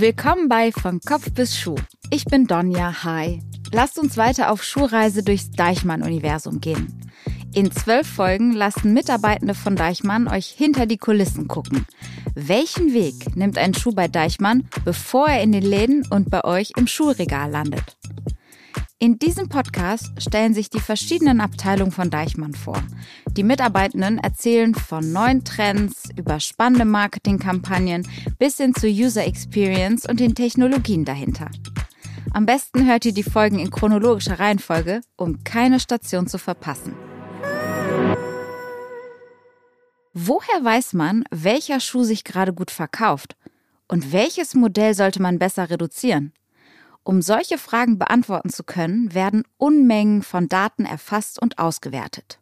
Willkommen 0.00 0.48
bei 0.48 0.70
Von 0.70 1.00
Kopf 1.00 1.32
bis 1.32 1.58
Schuh. 1.58 1.74
Ich 2.10 2.24
bin 2.24 2.46
Donja, 2.46 3.02
hi. 3.02 3.42
Lasst 3.72 3.98
uns 3.98 4.16
weiter 4.16 4.52
auf 4.52 4.62
Schuhreise 4.62 5.24
durchs 5.24 5.50
Deichmann-Universum 5.50 6.60
gehen. 6.60 7.10
In 7.52 7.72
zwölf 7.72 8.06
Folgen 8.06 8.52
lassen 8.52 8.94
Mitarbeitende 8.94 9.54
von 9.54 9.74
Deichmann 9.74 10.28
euch 10.28 10.46
hinter 10.46 10.86
die 10.86 10.98
Kulissen 10.98 11.48
gucken. 11.48 11.84
Welchen 12.36 12.94
Weg 12.94 13.34
nimmt 13.34 13.58
ein 13.58 13.74
Schuh 13.74 13.90
bei 13.90 14.06
Deichmann, 14.06 14.68
bevor 14.84 15.26
er 15.26 15.42
in 15.42 15.50
den 15.50 15.64
Läden 15.64 16.06
und 16.10 16.30
bei 16.30 16.44
euch 16.44 16.74
im 16.76 16.86
Schuhregal 16.86 17.50
landet? 17.50 17.96
In 19.00 19.20
diesem 19.20 19.48
Podcast 19.48 20.10
stellen 20.20 20.54
sich 20.54 20.70
die 20.70 20.80
verschiedenen 20.80 21.40
Abteilungen 21.40 21.92
von 21.92 22.10
Deichmann 22.10 22.52
vor. 22.52 22.82
Die 23.30 23.44
Mitarbeitenden 23.44 24.18
erzählen 24.18 24.74
von 24.74 25.12
neuen 25.12 25.44
Trends 25.44 26.08
über 26.16 26.40
spannende 26.40 26.84
Marketingkampagnen 26.84 28.08
bis 28.40 28.56
hin 28.56 28.74
zur 28.74 28.90
User 28.90 29.24
Experience 29.24 30.04
und 30.04 30.18
den 30.18 30.34
Technologien 30.34 31.04
dahinter. 31.04 31.48
Am 32.32 32.44
besten 32.44 32.88
hört 32.88 33.04
ihr 33.04 33.14
die 33.14 33.22
Folgen 33.22 33.60
in 33.60 33.70
chronologischer 33.70 34.40
Reihenfolge, 34.40 35.02
um 35.14 35.44
keine 35.44 35.78
Station 35.78 36.26
zu 36.26 36.38
verpassen. 36.38 36.96
Woher 40.12 40.64
weiß 40.64 40.94
man, 40.94 41.22
welcher 41.30 41.78
Schuh 41.78 42.02
sich 42.02 42.24
gerade 42.24 42.52
gut 42.52 42.72
verkauft? 42.72 43.36
Und 43.86 44.12
welches 44.12 44.54
Modell 44.54 44.94
sollte 44.94 45.22
man 45.22 45.38
besser 45.38 45.70
reduzieren? 45.70 46.32
Um 47.08 47.22
solche 47.22 47.56
Fragen 47.56 47.98
beantworten 47.98 48.50
zu 48.50 48.64
können, 48.64 49.14
werden 49.14 49.44
Unmengen 49.56 50.20
von 50.20 50.46
Daten 50.46 50.84
erfasst 50.84 51.40
und 51.40 51.58
ausgewertet. 51.58 52.38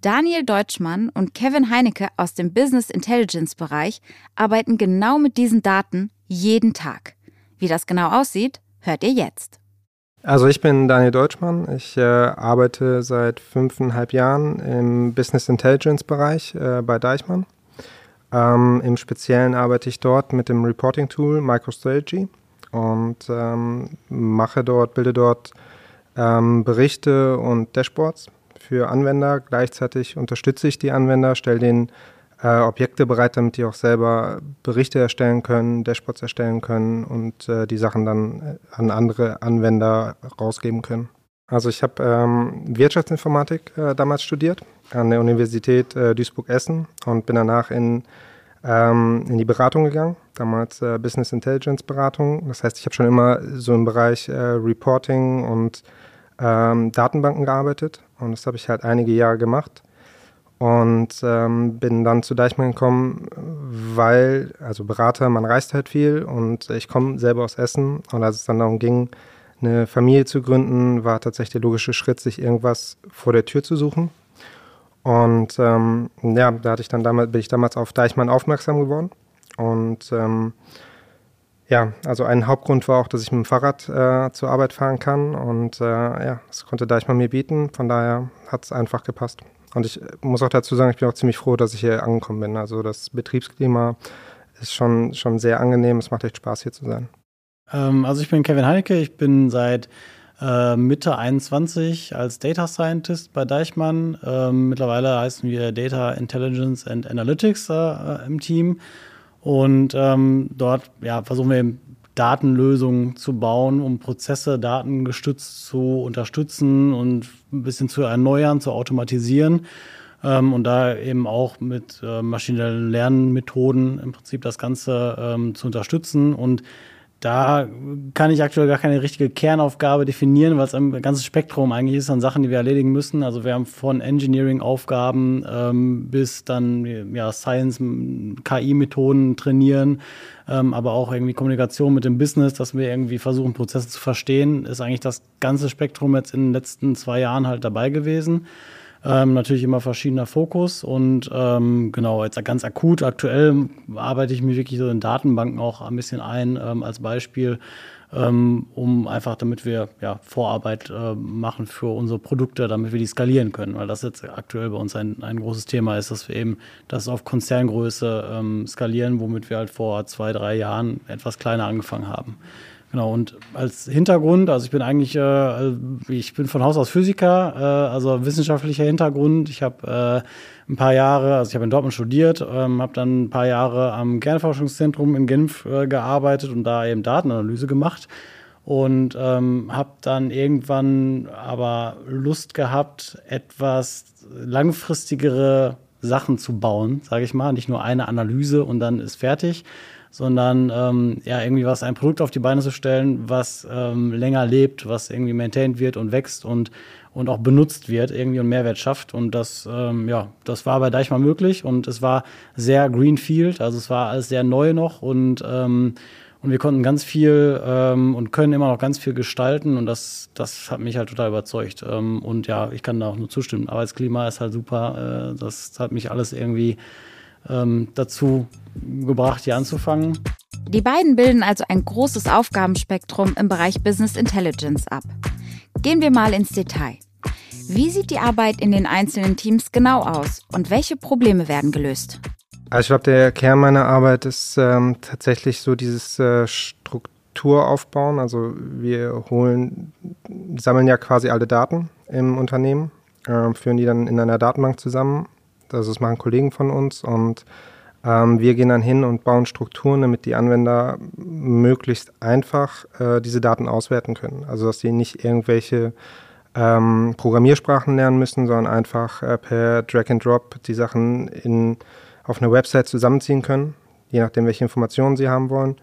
Daniel 0.00 0.44
Deutschmann 0.44 1.08
und 1.10 1.34
Kevin 1.34 1.70
Heinecke 1.70 2.08
aus 2.16 2.34
dem 2.34 2.52
Business 2.52 2.90
Intelligence 2.90 3.54
Bereich 3.54 4.02
arbeiten 4.34 4.76
genau 4.76 5.20
mit 5.20 5.36
diesen 5.36 5.62
Daten 5.62 6.10
jeden 6.26 6.74
Tag. 6.74 7.14
Wie 7.58 7.68
das 7.68 7.86
genau 7.86 8.10
aussieht, 8.10 8.60
hört 8.80 9.04
ihr 9.04 9.12
jetzt. 9.12 9.60
Also 10.24 10.48
ich 10.48 10.60
bin 10.60 10.88
Daniel 10.88 11.12
Deutschmann. 11.12 11.72
Ich 11.76 11.96
äh, 11.96 12.02
arbeite 12.02 13.04
seit 13.04 13.38
fünfeinhalb 13.38 14.12
Jahren 14.12 14.58
im 14.58 15.14
Business 15.14 15.48
Intelligence 15.48 16.02
Bereich 16.02 16.56
äh, 16.56 16.82
bei 16.82 16.98
Deichmann. 16.98 17.46
Ähm, 18.32 18.82
Im 18.84 18.96
Speziellen 18.96 19.54
arbeite 19.54 19.88
ich 19.88 20.00
dort 20.00 20.32
mit 20.32 20.48
dem 20.48 20.64
Reporting 20.64 21.08
Tool 21.08 21.40
MicroStrategy 21.40 22.28
und 22.76 23.16
ähm, 23.30 23.90
mache 24.08 24.62
dort, 24.62 24.94
bilde 24.94 25.12
dort 25.12 25.52
ähm, 26.16 26.64
Berichte 26.64 27.38
und 27.38 27.74
Dashboards 27.76 28.26
für 28.58 28.90
Anwender. 28.90 29.40
Gleichzeitig 29.40 30.16
unterstütze 30.16 30.68
ich 30.68 30.78
die 30.78 30.90
Anwender, 30.90 31.34
stelle 31.34 31.58
denen 31.58 31.90
äh, 32.42 32.58
Objekte 32.58 33.06
bereit, 33.06 33.36
damit 33.36 33.56
die 33.56 33.64
auch 33.64 33.74
selber 33.74 34.40
Berichte 34.62 34.98
erstellen 34.98 35.42
können, 35.42 35.84
Dashboards 35.84 36.20
erstellen 36.20 36.60
können 36.60 37.04
und 37.04 37.48
äh, 37.48 37.66
die 37.66 37.78
Sachen 37.78 38.04
dann 38.04 38.40
äh, 38.40 38.58
an 38.72 38.90
andere 38.90 39.40
Anwender 39.40 40.16
rausgeben 40.38 40.82
können. 40.82 41.08
Also 41.46 41.68
ich 41.68 41.82
habe 41.82 42.02
ähm, 42.02 42.76
Wirtschaftsinformatik 42.76 43.72
äh, 43.78 43.94
damals 43.94 44.22
studiert 44.22 44.60
an 44.90 45.10
der 45.10 45.20
Universität 45.20 45.94
äh, 45.96 46.14
Duisburg-Essen 46.14 46.88
und 47.06 47.24
bin 47.24 47.36
danach 47.36 47.70
in 47.70 48.02
ähm, 48.66 49.24
in 49.28 49.38
die 49.38 49.44
Beratung 49.44 49.84
gegangen, 49.84 50.16
damals 50.34 50.82
äh, 50.82 50.98
Business 50.98 51.32
Intelligence 51.32 51.82
Beratung. 51.82 52.48
Das 52.48 52.64
heißt, 52.64 52.78
ich 52.78 52.84
habe 52.84 52.94
schon 52.94 53.06
immer 53.06 53.40
so 53.54 53.74
im 53.74 53.84
Bereich 53.84 54.28
äh, 54.28 54.34
Reporting 54.34 55.44
und 55.44 55.82
ähm, 56.38 56.92
Datenbanken 56.92 57.44
gearbeitet 57.44 58.02
und 58.18 58.32
das 58.32 58.46
habe 58.46 58.56
ich 58.56 58.68
halt 58.68 58.84
einige 58.84 59.12
Jahre 59.12 59.38
gemacht 59.38 59.82
und 60.58 61.20
ähm, 61.22 61.78
bin 61.78 62.04
dann 62.04 62.22
zu 62.22 62.34
Deichmann 62.34 62.72
gekommen, 62.72 63.28
weil, 63.94 64.52
also 64.60 64.84
Berater, 64.84 65.28
man 65.28 65.44
reist 65.44 65.74
halt 65.74 65.88
viel 65.88 66.22
und 66.22 66.70
ich 66.70 66.88
komme 66.88 67.18
selber 67.18 67.44
aus 67.44 67.56
Essen 67.56 68.02
und 68.12 68.22
als 68.22 68.36
es 68.36 68.44
dann 68.44 68.58
darum 68.58 68.78
ging, 68.78 69.10
eine 69.60 69.86
Familie 69.86 70.24
zu 70.24 70.42
gründen, 70.42 71.04
war 71.04 71.20
tatsächlich 71.20 71.52
der 71.52 71.62
logische 71.62 71.92
Schritt, 71.92 72.20
sich 72.20 72.40
irgendwas 72.40 72.98
vor 73.08 73.32
der 73.32 73.44
Tür 73.44 73.62
zu 73.62 73.76
suchen. 73.76 74.10
Und 75.06 75.56
ähm, 75.60 76.10
ja, 76.20 76.50
da 76.50 76.72
hatte 76.72 76.82
ich 76.82 76.88
dann 76.88 77.04
damals, 77.04 77.30
bin 77.30 77.38
ich 77.38 77.46
damals 77.46 77.76
auf 77.76 77.92
Deichmann 77.92 78.28
aufmerksam 78.28 78.80
geworden. 78.80 79.10
Und 79.56 80.10
ähm, 80.10 80.52
ja, 81.68 81.92
also 82.04 82.24
ein 82.24 82.48
Hauptgrund 82.48 82.88
war 82.88 83.00
auch, 83.00 83.06
dass 83.06 83.22
ich 83.22 83.30
mit 83.30 83.44
dem 83.44 83.44
Fahrrad 83.44 83.88
äh, 83.88 84.32
zur 84.32 84.48
Arbeit 84.48 84.72
fahren 84.72 84.98
kann. 84.98 85.36
Und 85.36 85.80
äh, 85.80 85.84
ja, 85.84 86.40
das 86.48 86.66
konnte 86.66 86.88
Deichmann 86.88 87.18
mir 87.18 87.30
bieten. 87.30 87.70
Von 87.70 87.88
daher 87.88 88.30
hat 88.48 88.64
es 88.64 88.72
einfach 88.72 89.04
gepasst. 89.04 89.42
Und 89.76 89.86
ich 89.86 90.00
muss 90.22 90.42
auch 90.42 90.48
dazu 90.48 90.74
sagen, 90.74 90.90
ich 90.90 90.96
bin 90.96 91.08
auch 91.08 91.14
ziemlich 91.14 91.38
froh, 91.38 91.54
dass 91.54 91.72
ich 91.72 91.80
hier 91.82 92.02
angekommen 92.02 92.40
bin. 92.40 92.56
Also 92.56 92.82
das 92.82 93.10
Betriebsklima 93.10 93.94
ist 94.60 94.74
schon, 94.74 95.14
schon 95.14 95.38
sehr 95.38 95.60
angenehm. 95.60 95.98
Es 95.98 96.10
macht 96.10 96.24
echt 96.24 96.38
Spaß, 96.38 96.64
hier 96.64 96.72
zu 96.72 96.84
sein. 96.84 97.08
Ähm, 97.72 98.04
also 98.06 98.22
ich 98.22 98.28
bin 98.28 98.42
Kevin 98.42 98.66
Heinecke. 98.66 98.96
Ich 98.96 99.16
bin 99.16 99.50
seit 99.50 99.88
äh, 100.40 100.76
Mitte 100.76 101.16
21 101.16 102.14
als 102.14 102.38
Data 102.38 102.66
Scientist 102.66 103.32
bei 103.32 103.44
Deichmann. 103.44 104.18
Ähm, 104.24 104.68
mittlerweile 104.68 105.18
heißen 105.18 105.48
wir 105.48 105.72
Data 105.72 106.12
Intelligence 106.12 106.86
and 106.86 107.10
Analytics 107.10 107.68
äh, 107.70 108.26
im 108.26 108.40
Team. 108.40 108.80
Und 109.40 109.94
ähm, 109.94 110.50
dort 110.56 110.90
ja, 111.00 111.22
versuchen 111.22 111.50
wir 111.50 111.58
eben 111.58 111.80
Datenlösungen 112.16 113.16
zu 113.16 113.38
bauen, 113.38 113.80
um 113.80 113.98
Prozesse 113.98 114.58
datengestützt 114.58 115.66
zu 115.66 116.00
unterstützen 116.02 116.92
und 116.92 117.28
ein 117.52 117.62
bisschen 117.62 117.88
zu 117.88 118.02
erneuern, 118.02 118.60
zu 118.60 118.72
automatisieren. 118.72 119.66
Ähm, 120.24 120.52
und 120.52 120.64
da 120.64 120.96
eben 120.96 121.26
auch 121.26 121.60
mit 121.60 122.00
äh, 122.02 122.22
maschinellen 122.22 122.90
Lernmethoden 122.90 124.00
im 124.00 124.12
Prinzip 124.12 124.42
das 124.42 124.58
Ganze 124.58 125.16
ähm, 125.18 125.54
zu 125.54 125.66
unterstützen. 125.66 126.34
Und 126.34 126.62
da 127.20 127.66
kann 128.12 128.30
ich 128.30 128.42
aktuell 128.42 128.66
gar 128.66 128.76
keine 128.76 129.02
richtige 129.02 129.30
Kernaufgabe 129.30 130.04
definieren, 130.04 130.58
weil 130.58 130.66
es 130.66 130.74
ein 130.74 131.00
ganzes 131.00 131.24
Spektrum 131.24 131.72
eigentlich 131.72 131.96
ist 131.96 132.10
an 132.10 132.20
Sachen, 132.20 132.42
die 132.42 132.50
wir 132.50 132.58
erledigen 132.58 132.92
müssen. 132.92 133.22
Also 133.22 133.42
wir 133.42 133.54
haben 133.54 133.64
von 133.64 134.02
Engineering-Aufgaben 134.02 135.44
ähm, 135.50 136.08
bis 136.10 136.44
dann 136.44 137.14
ja, 137.14 137.32
Science, 137.32 137.78
KI-Methoden 138.44 139.36
trainieren, 139.36 140.02
ähm, 140.46 140.74
aber 140.74 140.92
auch 140.92 141.10
irgendwie 141.10 141.32
Kommunikation 141.32 141.94
mit 141.94 142.04
dem 142.04 142.18
Business, 142.18 142.52
dass 142.52 142.76
wir 142.76 142.88
irgendwie 142.88 143.18
versuchen, 143.18 143.54
Prozesse 143.54 143.88
zu 143.88 143.98
verstehen, 143.98 144.66
ist 144.66 144.82
eigentlich 144.82 145.00
das 145.00 145.22
ganze 145.40 145.70
Spektrum 145.70 146.14
jetzt 146.16 146.34
in 146.34 146.48
den 146.48 146.52
letzten 146.52 146.94
zwei 146.96 147.20
Jahren 147.20 147.46
halt 147.46 147.64
dabei 147.64 147.88
gewesen. 147.88 148.46
Ähm, 149.08 149.34
natürlich 149.34 149.62
immer 149.62 149.80
verschiedener 149.80 150.26
Fokus 150.26 150.82
und 150.82 151.30
ähm, 151.32 151.92
genau, 151.92 152.24
jetzt 152.24 152.44
ganz 152.44 152.64
akut, 152.64 153.04
aktuell 153.04 153.68
arbeite 153.94 154.34
ich 154.34 154.42
mich 154.42 154.56
wirklich 154.56 154.80
so 154.80 154.88
in 154.88 154.98
Datenbanken 154.98 155.60
auch 155.60 155.80
ein 155.80 155.94
bisschen 155.94 156.20
ein 156.20 156.58
ähm, 156.60 156.82
als 156.82 156.98
Beispiel, 156.98 157.60
ähm, 158.12 158.66
um 158.74 159.06
einfach, 159.06 159.36
damit 159.36 159.64
wir 159.64 159.90
ja, 160.00 160.18
Vorarbeit 160.22 160.90
äh, 160.90 161.14
machen 161.14 161.66
für 161.66 161.94
unsere 161.94 162.18
Produkte, 162.18 162.66
damit 162.66 162.90
wir 162.90 162.98
die 162.98 163.06
skalieren 163.06 163.52
können, 163.52 163.76
weil 163.76 163.86
das 163.86 164.02
jetzt 164.02 164.28
aktuell 164.28 164.70
bei 164.70 164.76
uns 164.76 164.96
ein, 164.96 165.22
ein 165.22 165.38
großes 165.38 165.66
Thema 165.66 165.98
ist, 165.98 166.10
dass 166.10 166.28
wir 166.28 166.34
eben 166.34 166.58
das 166.88 167.06
auf 167.06 167.24
Konzerngröße 167.24 168.28
ähm, 168.32 168.66
skalieren, 168.66 169.20
womit 169.20 169.50
wir 169.50 169.58
halt 169.58 169.70
vor 169.70 170.04
zwei, 170.06 170.32
drei 170.32 170.56
Jahren 170.56 171.00
etwas 171.06 171.38
kleiner 171.38 171.66
angefangen 171.66 172.08
haben. 172.08 172.38
Genau, 172.96 173.12
und 173.12 173.36
als 173.52 173.84
Hintergrund, 173.84 174.48
also 174.48 174.64
ich 174.64 174.70
bin 174.70 174.80
eigentlich, 174.80 175.14
äh, 175.16 175.72
ich 176.08 176.32
bin 176.32 176.46
von 176.46 176.62
Haus 176.62 176.78
aus 176.78 176.88
Physiker, 176.88 177.52
äh, 177.54 177.92
also 177.92 178.24
wissenschaftlicher 178.24 178.84
Hintergrund. 178.84 179.50
Ich 179.50 179.62
habe 179.62 180.24
äh, 180.26 180.72
ein 180.72 180.76
paar 180.76 180.94
Jahre, 180.94 181.36
also 181.36 181.50
ich 181.50 181.54
habe 181.56 181.64
in 181.64 181.70
Dortmund 181.70 181.92
studiert, 181.92 182.40
ähm, 182.40 182.80
habe 182.80 182.94
dann 182.94 183.24
ein 183.24 183.28
paar 183.28 183.46
Jahre 183.46 183.92
am 183.92 184.18
Kernforschungszentrum 184.18 185.14
in 185.14 185.26
Genf 185.26 185.66
äh, 185.66 185.86
gearbeitet 185.86 186.48
und 186.48 186.64
da 186.64 186.86
eben 186.86 187.02
Datenanalyse 187.02 187.66
gemacht. 187.66 188.08
Und 188.64 189.14
ähm, 189.20 189.70
habe 189.70 189.90
dann 190.00 190.30
irgendwann 190.30 191.28
aber 191.28 191.98
Lust 192.08 192.54
gehabt, 192.54 193.18
etwas 193.28 194.06
langfristigere 194.34 195.76
Sachen 196.00 196.38
zu 196.38 196.58
bauen, 196.58 197.02
sage 197.04 197.24
ich 197.24 197.34
mal. 197.34 197.52
Nicht 197.52 197.68
nur 197.68 197.84
eine 197.84 198.08
Analyse 198.08 198.64
und 198.64 198.80
dann 198.80 199.00
ist 199.00 199.16
fertig, 199.16 199.64
sondern 200.16 200.72
ähm, 200.74 201.20
ja, 201.26 201.42
irgendwie 201.42 201.66
was, 201.66 201.82
ein 201.82 201.92
Produkt 201.92 202.22
auf 202.22 202.30
die 202.30 202.38
Beine 202.38 202.62
zu 202.62 202.70
stellen, 202.70 203.28
was 203.28 203.68
ähm, 203.70 204.14
länger 204.14 204.46
lebt, 204.46 204.88
was 204.88 205.10
irgendwie 205.10 205.34
maintained 205.34 205.78
wird 205.78 205.98
und 205.98 206.10
wächst 206.10 206.46
und, 206.46 206.70
und 207.12 207.28
auch 207.28 207.36
benutzt 207.36 207.90
wird, 207.90 208.10
irgendwie 208.10 208.40
einen 208.40 208.48
Mehrwert 208.48 208.78
schafft. 208.78 209.12
Und 209.12 209.34
das, 209.34 209.68
ähm, 209.70 210.08
ja, 210.08 210.28
das 210.44 210.64
war 210.64 210.80
bei 210.80 210.88
Deichmann 210.88 211.20
möglich 211.20 211.66
und 211.66 211.86
es 211.86 212.00
war 212.00 212.24
sehr 212.54 212.88
Greenfield, 212.88 213.60
also 213.60 213.76
es 213.76 213.90
war 213.90 214.08
alles 214.08 214.30
sehr 214.30 214.42
neu 214.42 214.72
noch 214.72 215.02
und 215.02 215.44
ähm, 215.46 215.96
und 216.42 216.50
wir 216.50 216.58
konnten 216.58 216.82
ganz 216.82 217.02
viel 217.02 217.60
ähm, 217.62 218.14
und 218.14 218.30
können 218.30 218.52
immer 218.52 218.68
noch 218.68 218.78
ganz 218.78 218.98
viel 218.98 219.14
gestalten 219.14 219.76
und 219.76 219.84
das, 219.84 220.30
das 220.32 220.70
hat 220.70 220.80
mich 220.80 220.96
halt 220.96 221.08
total 221.08 221.28
überzeugt. 221.28 221.84
Ähm, 221.86 222.22
und 222.22 222.46
ja, 222.46 222.70
ich 222.72 222.82
kann 222.82 223.00
da 223.00 223.08
auch 223.08 223.16
nur 223.16 223.28
zustimmen. 223.28 223.68
Arbeitsklima 223.68 224.28
ist 224.28 224.40
halt 224.40 224.52
super. 224.52 225.32
Äh, 225.32 225.38
das 225.38 225.72
hat 225.80 225.92
mich 225.92 226.10
alles 226.10 226.32
irgendwie 226.32 226.76
ähm, 227.48 227.88
dazu 227.94 228.46
gebracht, 228.74 229.44
hier 229.44 229.56
anzufangen. 229.56 230.18
Die 230.68 230.82
beiden 230.82 231.14
bilden 231.16 231.42
also 231.42 231.64
ein 231.68 231.84
großes 231.84 232.26
Aufgabenspektrum 232.26 233.34
im 233.38 233.48
Bereich 233.48 233.82
Business 233.82 234.16
Intelligence 234.16 234.86
ab. 234.88 235.04
Gehen 235.82 236.00
wir 236.00 236.10
mal 236.10 236.32
ins 236.32 236.48
Detail. 236.48 236.98
Wie 237.68 237.90
sieht 237.90 238.10
die 238.10 238.18
Arbeit 238.18 238.60
in 238.60 238.72
den 238.72 238.86
einzelnen 238.86 239.36
Teams 239.36 239.72
genau 239.72 240.02
aus 240.02 240.42
und 240.52 240.70
welche 240.70 240.96
Probleme 240.96 241.48
werden 241.48 241.72
gelöst? 241.72 242.20
Also 242.70 242.80
ich 242.80 242.86
glaube, 242.88 243.04
der 243.04 243.32
Kern 243.32 243.60
meiner 243.60 243.84
Arbeit 243.84 244.24
ist 244.24 244.56
ähm, 244.56 244.96
tatsächlich 245.00 245.60
so 245.60 245.76
dieses 245.76 246.18
äh, 246.18 246.46
Strukturaufbauen. 246.48 248.18
Also 248.18 248.54
wir 248.56 249.24
holen, 249.30 249.92
sammeln 250.58 250.86
ja 250.86 250.96
quasi 250.96 251.28
alle 251.28 251.46
Daten 251.46 251.90
im 252.08 252.38
Unternehmen, 252.38 252.90
äh, 253.26 253.52
führen 253.54 253.76
die 253.76 253.84
dann 253.84 254.08
in 254.08 254.18
einer 254.18 254.38
Datenbank 254.38 254.80
zusammen. 254.80 255.28
Also 255.72 255.90
das 255.90 256.00
machen 256.00 256.18
Kollegen 256.18 256.50
von 256.50 256.70
uns 256.70 257.02
und 257.02 257.44
ähm, 258.04 258.38
wir 258.38 258.54
gehen 258.54 258.68
dann 258.68 258.82
hin 258.82 259.04
und 259.04 259.24
bauen 259.24 259.46
Strukturen, 259.46 260.02
damit 260.02 260.24
die 260.24 260.34
Anwender 260.34 260.98
möglichst 261.16 262.12
einfach 262.20 262.84
äh, 263.00 263.20
diese 263.20 263.40
Daten 263.40 263.68
auswerten 263.68 264.14
können. 264.14 264.44
Also 264.48 264.66
dass 264.66 264.78
sie 264.78 264.92
nicht 264.92 265.24
irgendwelche 265.24 265.92
ähm, 266.54 267.14
Programmiersprachen 267.16 267.96
lernen 267.96 268.18
müssen, 268.18 268.46
sondern 268.46 268.66
einfach 268.66 269.22
äh, 269.22 269.36
per 269.38 269.82
Drag 269.82 270.10
and 270.10 270.24
Drop 270.24 270.62
die 270.62 270.74
Sachen 270.74 271.28
in, 271.28 271.76
auf 272.24 272.40
einer 272.40 272.52
Website 272.52 272.88
zusammenziehen 272.88 273.42
können, 273.42 273.74
je 274.10 274.20
nachdem, 274.20 274.46
welche 274.46 274.64
Informationen 274.64 275.16
sie 275.16 275.28
haben 275.28 275.50
wollen 275.50 275.76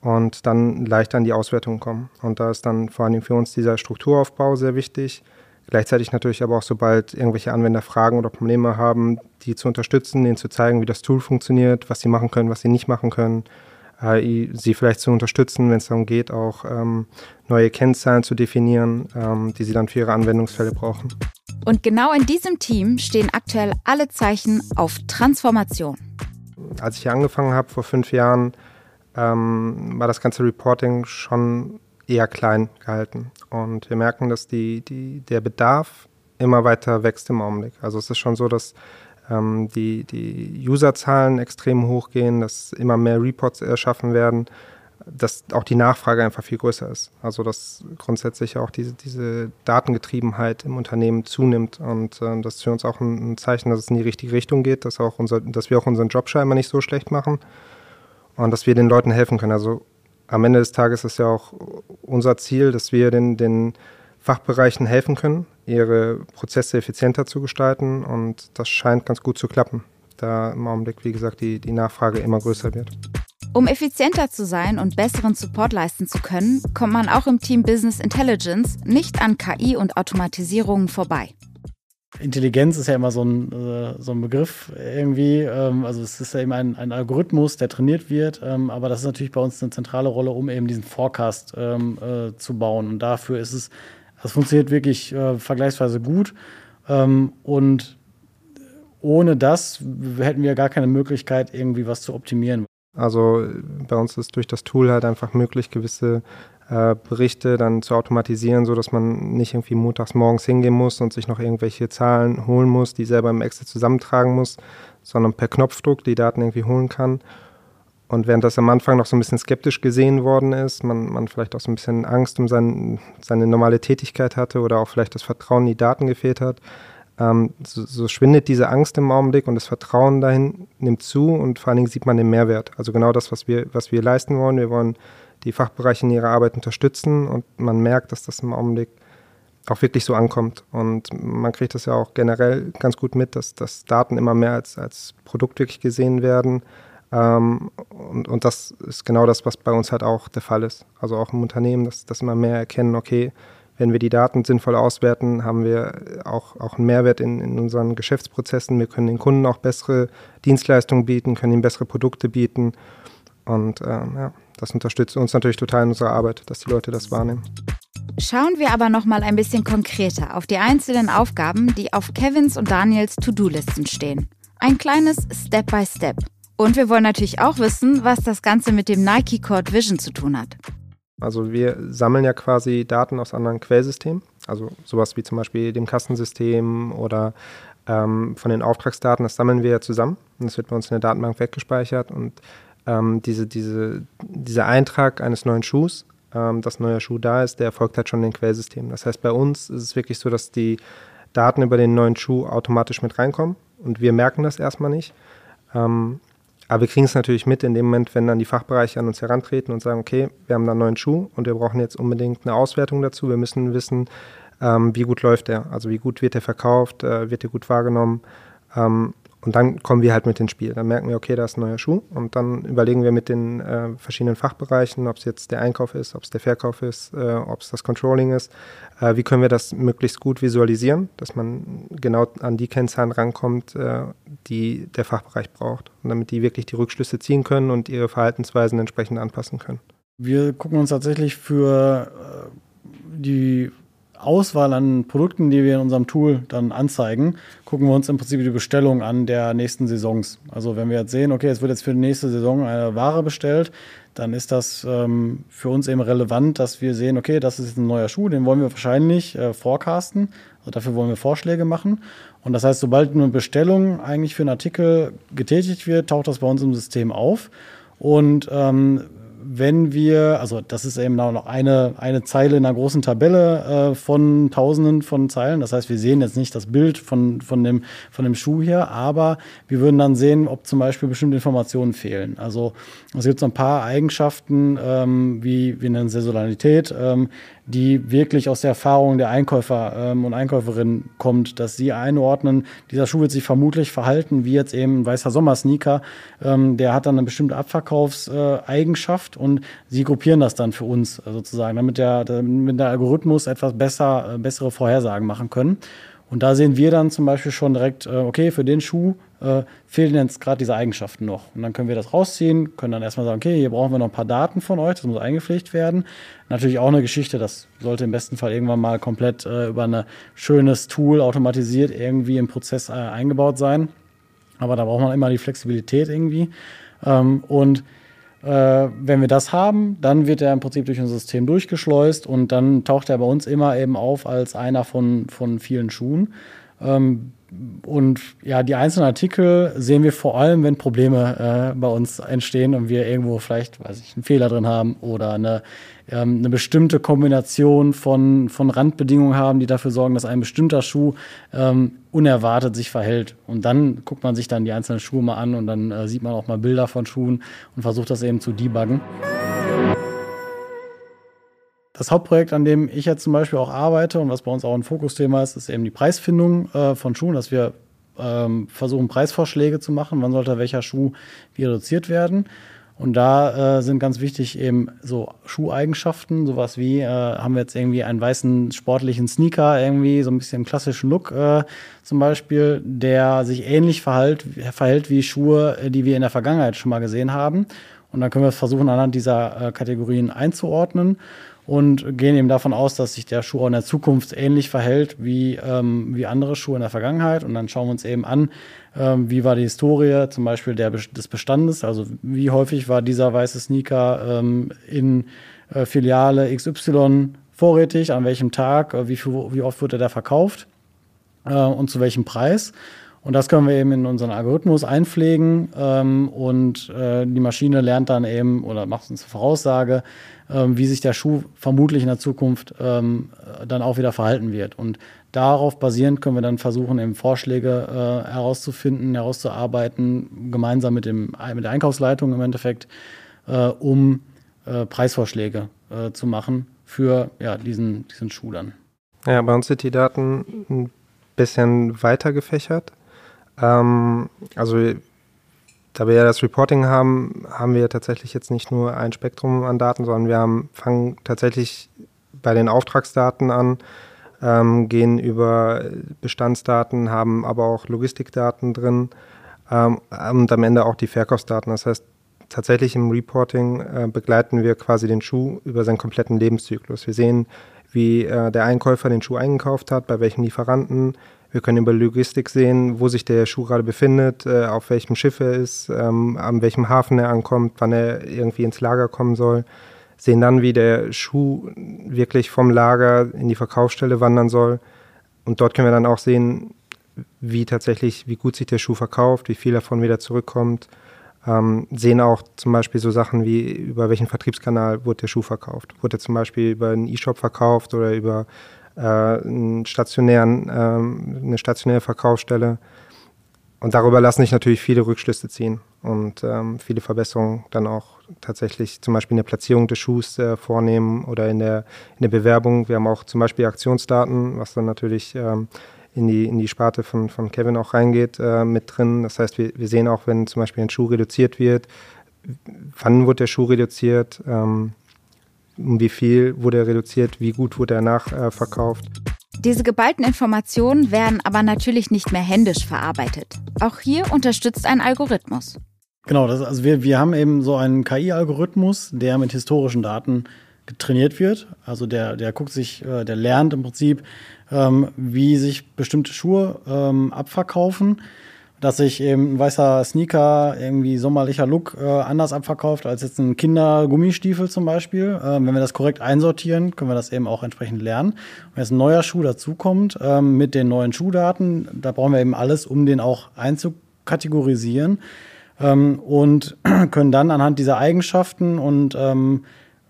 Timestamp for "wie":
10.80-10.86, 71.04-71.12, 185.16-185.22, 214.96-215.02, 215.90-215.98, 229.16-229.22, 285.42-285.80, 294.44-294.52, 371.54-371.64, 376.76-377.00, 385.08-385.22, 395.18-395.56, 396.14-396.26, 399.30-399.42, 402.22-402.50, 409.08-409.16, 409.50-409.62, 420.78-420.86, 467.90-468.24, 480.62-480.72, 487.40-487.64, 488.26-488.36, 489.48-489.54, 493.44-493.70, 526.00-526.08, 527.40-527.52, 545.16-545.56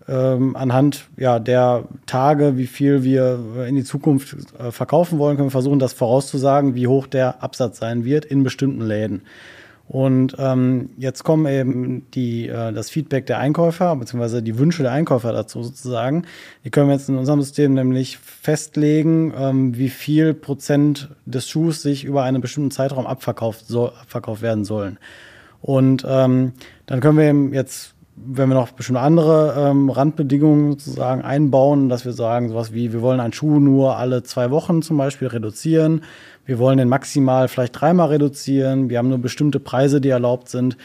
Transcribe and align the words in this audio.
ähm, 0.07 0.55
anhand 0.55 1.07
ja, 1.17 1.39
der 1.39 1.83
Tage, 2.05 2.57
wie 2.57 2.67
viel 2.67 3.03
wir 3.03 3.65
in 3.67 3.75
die 3.75 3.83
Zukunft 3.83 4.35
äh, 4.57 4.71
verkaufen 4.71 5.19
wollen, 5.19 5.35
können 5.35 5.47
wir 5.47 5.51
versuchen, 5.51 5.79
das 5.79 5.93
vorauszusagen, 5.93 6.75
wie 6.75 6.87
hoch 6.87 7.07
der 7.07 7.43
Absatz 7.43 7.79
sein 7.79 8.05
wird 8.05 8.25
in 8.25 8.43
bestimmten 8.43 8.81
Läden. 8.81 9.23
Und 9.87 10.35
ähm, 10.37 10.89
jetzt 10.97 11.23
kommen 11.23 11.45
eben 11.45 12.11
die, 12.11 12.47
äh, 12.49 12.73
das 12.73 12.89
Feedback 12.89 13.25
der 13.25 13.39
Einkäufer, 13.39 13.95
beziehungsweise 13.95 14.43
die 14.43 14.57
Wünsche 14.57 14.83
der 14.83 14.91
Einkäufer 14.91 15.31
dazu 15.31 15.63
sozusagen. 15.63 16.23
Die 16.65 16.69
können 16.69 16.89
wir 16.89 16.95
jetzt 16.95 17.07
in 17.07 17.15
unserem 17.15 17.41
System 17.41 17.73
nämlich 17.73 18.17
festlegen, 18.17 19.33
ähm, 19.37 19.77
wie 19.77 19.89
viel 19.89 20.33
Prozent 20.33 21.09
des 21.25 21.47
Schuhs 21.47 21.81
sich 21.81 22.03
über 22.03 22.23
einen 22.23 22.41
bestimmten 22.41 22.71
Zeitraum 22.71 23.07
abverkauft, 23.07 23.65
so, 23.67 23.87
abverkauft 23.87 24.41
werden 24.41 24.65
sollen. 24.65 24.99
Und 25.61 26.05
ähm, 26.07 26.51
dann 26.85 26.99
können 26.99 27.17
wir 27.17 27.25
eben 27.25 27.53
jetzt 27.53 27.95
wenn 28.25 28.49
wir 28.49 28.55
noch 28.55 28.71
bestimmte 28.71 29.01
andere 29.01 29.55
ähm, 29.57 29.89
Randbedingungen 29.89 30.71
sozusagen 30.71 31.21
einbauen, 31.21 31.87
dass 31.87 32.03
wir 32.03 32.13
sagen, 32.13 32.49
sowas 32.49 32.73
wie, 32.73 32.91
wir 32.91 33.01
wollen 33.01 33.19
einen 33.19 33.33
Schuh 33.33 33.59
nur 33.59 33.97
alle 33.97 34.23
zwei 34.23 34.49
Wochen 34.49 34.81
zum 34.81 34.97
Beispiel 34.97 35.27
reduzieren, 35.27 36.01
wir 36.45 36.57
wollen 36.59 36.77
den 36.77 36.89
maximal 36.89 37.47
vielleicht 37.47 37.79
dreimal 37.79 38.09
reduzieren, 38.09 38.89
wir 38.89 38.97
haben 38.97 39.09
nur 39.09 39.19
bestimmte 39.19 39.59
Preise, 39.59 40.01
die 40.01 40.09
erlaubt 40.09 40.49
sind, 40.49 40.77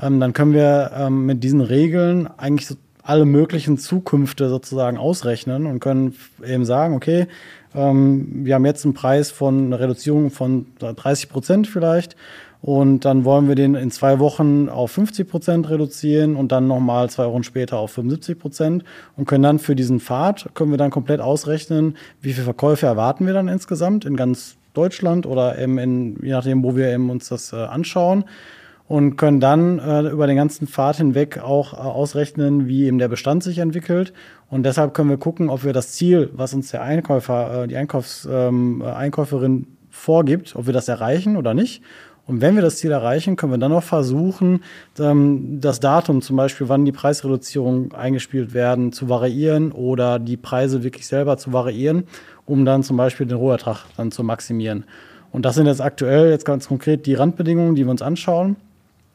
ähm, 0.00 0.18
dann 0.18 0.32
können 0.32 0.52
wir 0.52 0.90
ähm, 0.96 1.26
mit 1.26 1.44
diesen 1.44 1.60
Regeln 1.60 2.28
eigentlich 2.36 2.66
so 2.66 2.74
alle 3.02 3.24
möglichen 3.24 3.78
Zukünfte 3.78 4.48
sozusagen 4.48 4.98
ausrechnen 4.98 5.66
und 5.66 5.80
können 5.80 6.14
eben 6.46 6.64
sagen, 6.64 6.94
okay, 6.94 7.28
ähm, 7.74 8.44
wir 8.44 8.56
haben 8.56 8.66
jetzt 8.66 8.84
einen 8.84 8.94
Preis 8.94 9.30
von 9.30 9.66
einer 9.66 9.80
Reduzierung 9.80 10.30
von 10.30 10.66
30 10.78 11.28
Prozent 11.28 11.66
vielleicht 11.66 12.16
und 12.62 13.04
dann 13.04 13.24
wollen 13.24 13.48
wir 13.48 13.54
den 13.54 13.74
in 13.74 13.90
zwei 13.90 14.18
Wochen 14.18 14.68
auf 14.68 14.92
50 14.92 15.28
Prozent 15.28 15.70
reduzieren 15.70 16.36
und 16.36 16.52
dann 16.52 16.66
nochmal 16.66 17.08
zwei 17.08 17.26
Wochen 17.26 17.42
später 17.42 17.78
auf 17.78 17.92
75 17.92 18.38
Prozent 18.38 18.84
und 19.16 19.26
können 19.26 19.42
dann 19.42 19.58
für 19.58 19.74
diesen 19.74 20.00
Pfad, 20.00 20.50
können 20.54 20.70
wir 20.70 20.78
dann 20.78 20.90
komplett 20.90 21.20
ausrechnen, 21.20 21.96
wie 22.20 22.32
viele 22.32 22.44
Verkäufe 22.44 22.86
erwarten 22.86 23.26
wir 23.26 23.32
dann 23.32 23.48
insgesamt 23.48 24.04
in 24.04 24.16
ganz 24.16 24.56
Deutschland 24.74 25.26
oder 25.26 25.58
eben 25.58 25.78
in, 25.78 26.18
je 26.22 26.32
nachdem, 26.32 26.62
wo 26.62 26.76
wir 26.76 26.88
eben 26.92 27.10
uns 27.10 27.28
das 27.28 27.52
äh, 27.52 27.56
anschauen 27.56 28.24
und 28.90 29.16
können 29.16 29.38
dann 29.38 29.78
äh, 29.78 30.08
über 30.08 30.26
den 30.26 30.36
ganzen 30.36 30.66
Pfad 30.66 30.96
hinweg 30.96 31.38
auch 31.38 31.74
äh, 31.74 31.76
ausrechnen, 31.76 32.66
wie 32.66 32.86
eben 32.86 32.98
der 32.98 33.06
Bestand 33.06 33.44
sich 33.44 33.58
entwickelt. 33.58 34.12
Und 34.48 34.64
deshalb 34.64 34.94
können 34.94 35.08
wir 35.08 35.16
gucken, 35.16 35.48
ob 35.48 35.64
wir 35.64 35.72
das 35.72 35.92
Ziel, 35.92 36.28
was 36.32 36.54
uns 36.54 36.72
der 36.72 36.82
Einkäufer, 36.82 37.62
äh, 37.62 37.68
die 37.68 37.76
Einkaufs, 37.76 38.28
ähm, 38.30 38.82
Einkäuferin 38.82 39.68
vorgibt, 39.90 40.56
ob 40.56 40.66
wir 40.66 40.72
das 40.72 40.88
erreichen 40.88 41.36
oder 41.36 41.54
nicht. 41.54 41.82
Und 42.30 42.40
wenn 42.40 42.54
wir 42.54 42.62
das 42.62 42.76
Ziel 42.76 42.92
erreichen, 42.92 43.34
können 43.34 43.52
wir 43.52 43.58
dann 43.58 43.72
noch 43.72 43.82
versuchen, 43.82 44.62
ähm, 45.00 45.58
das 45.60 45.80
Datum 45.80 46.22
zum 46.22 46.36
Beispiel, 46.36 46.68
wann 46.68 46.84
die 46.84 46.92
Preisreduzierungen 46.92 47.92
eingespielt 47.92 48.54
werden, 48.54 48.92
zu 48.92 49.08
variieren 49.08 49.72
oder 49.72 50.20
die 50.20 50.36
Preise 50.36 50.84
wirklich 50.84 51.08
selber 51.08 51.38
zu 51.38 51.52
variieren, 51.52 52.04
um 52.46 52.64
dann 52.64 52.84
zum 52.84 52.96
Beispiel 52.96 53.26
den 53.26 53.36
Rohertrag 53.36 53.84
dann 53.96 54.12
zu 54.12 54.22
maximieren. 54.22 54.84
Und 55.32 55.44
das 55.44 55.56
sind 55.56 55.66
jetzt 55.66 55.80
aktuell 55.80 56.30
jetzt 56.30 56.44
ganz 56.44 56.68
konkret 56.68 57.04
die 57.04 57.14
Randbedingungen, 57.14 57.74
die 57.74 57.84
wir 57.84 57.90
uns 57.90 58.00
anschauen. 58.00 58.54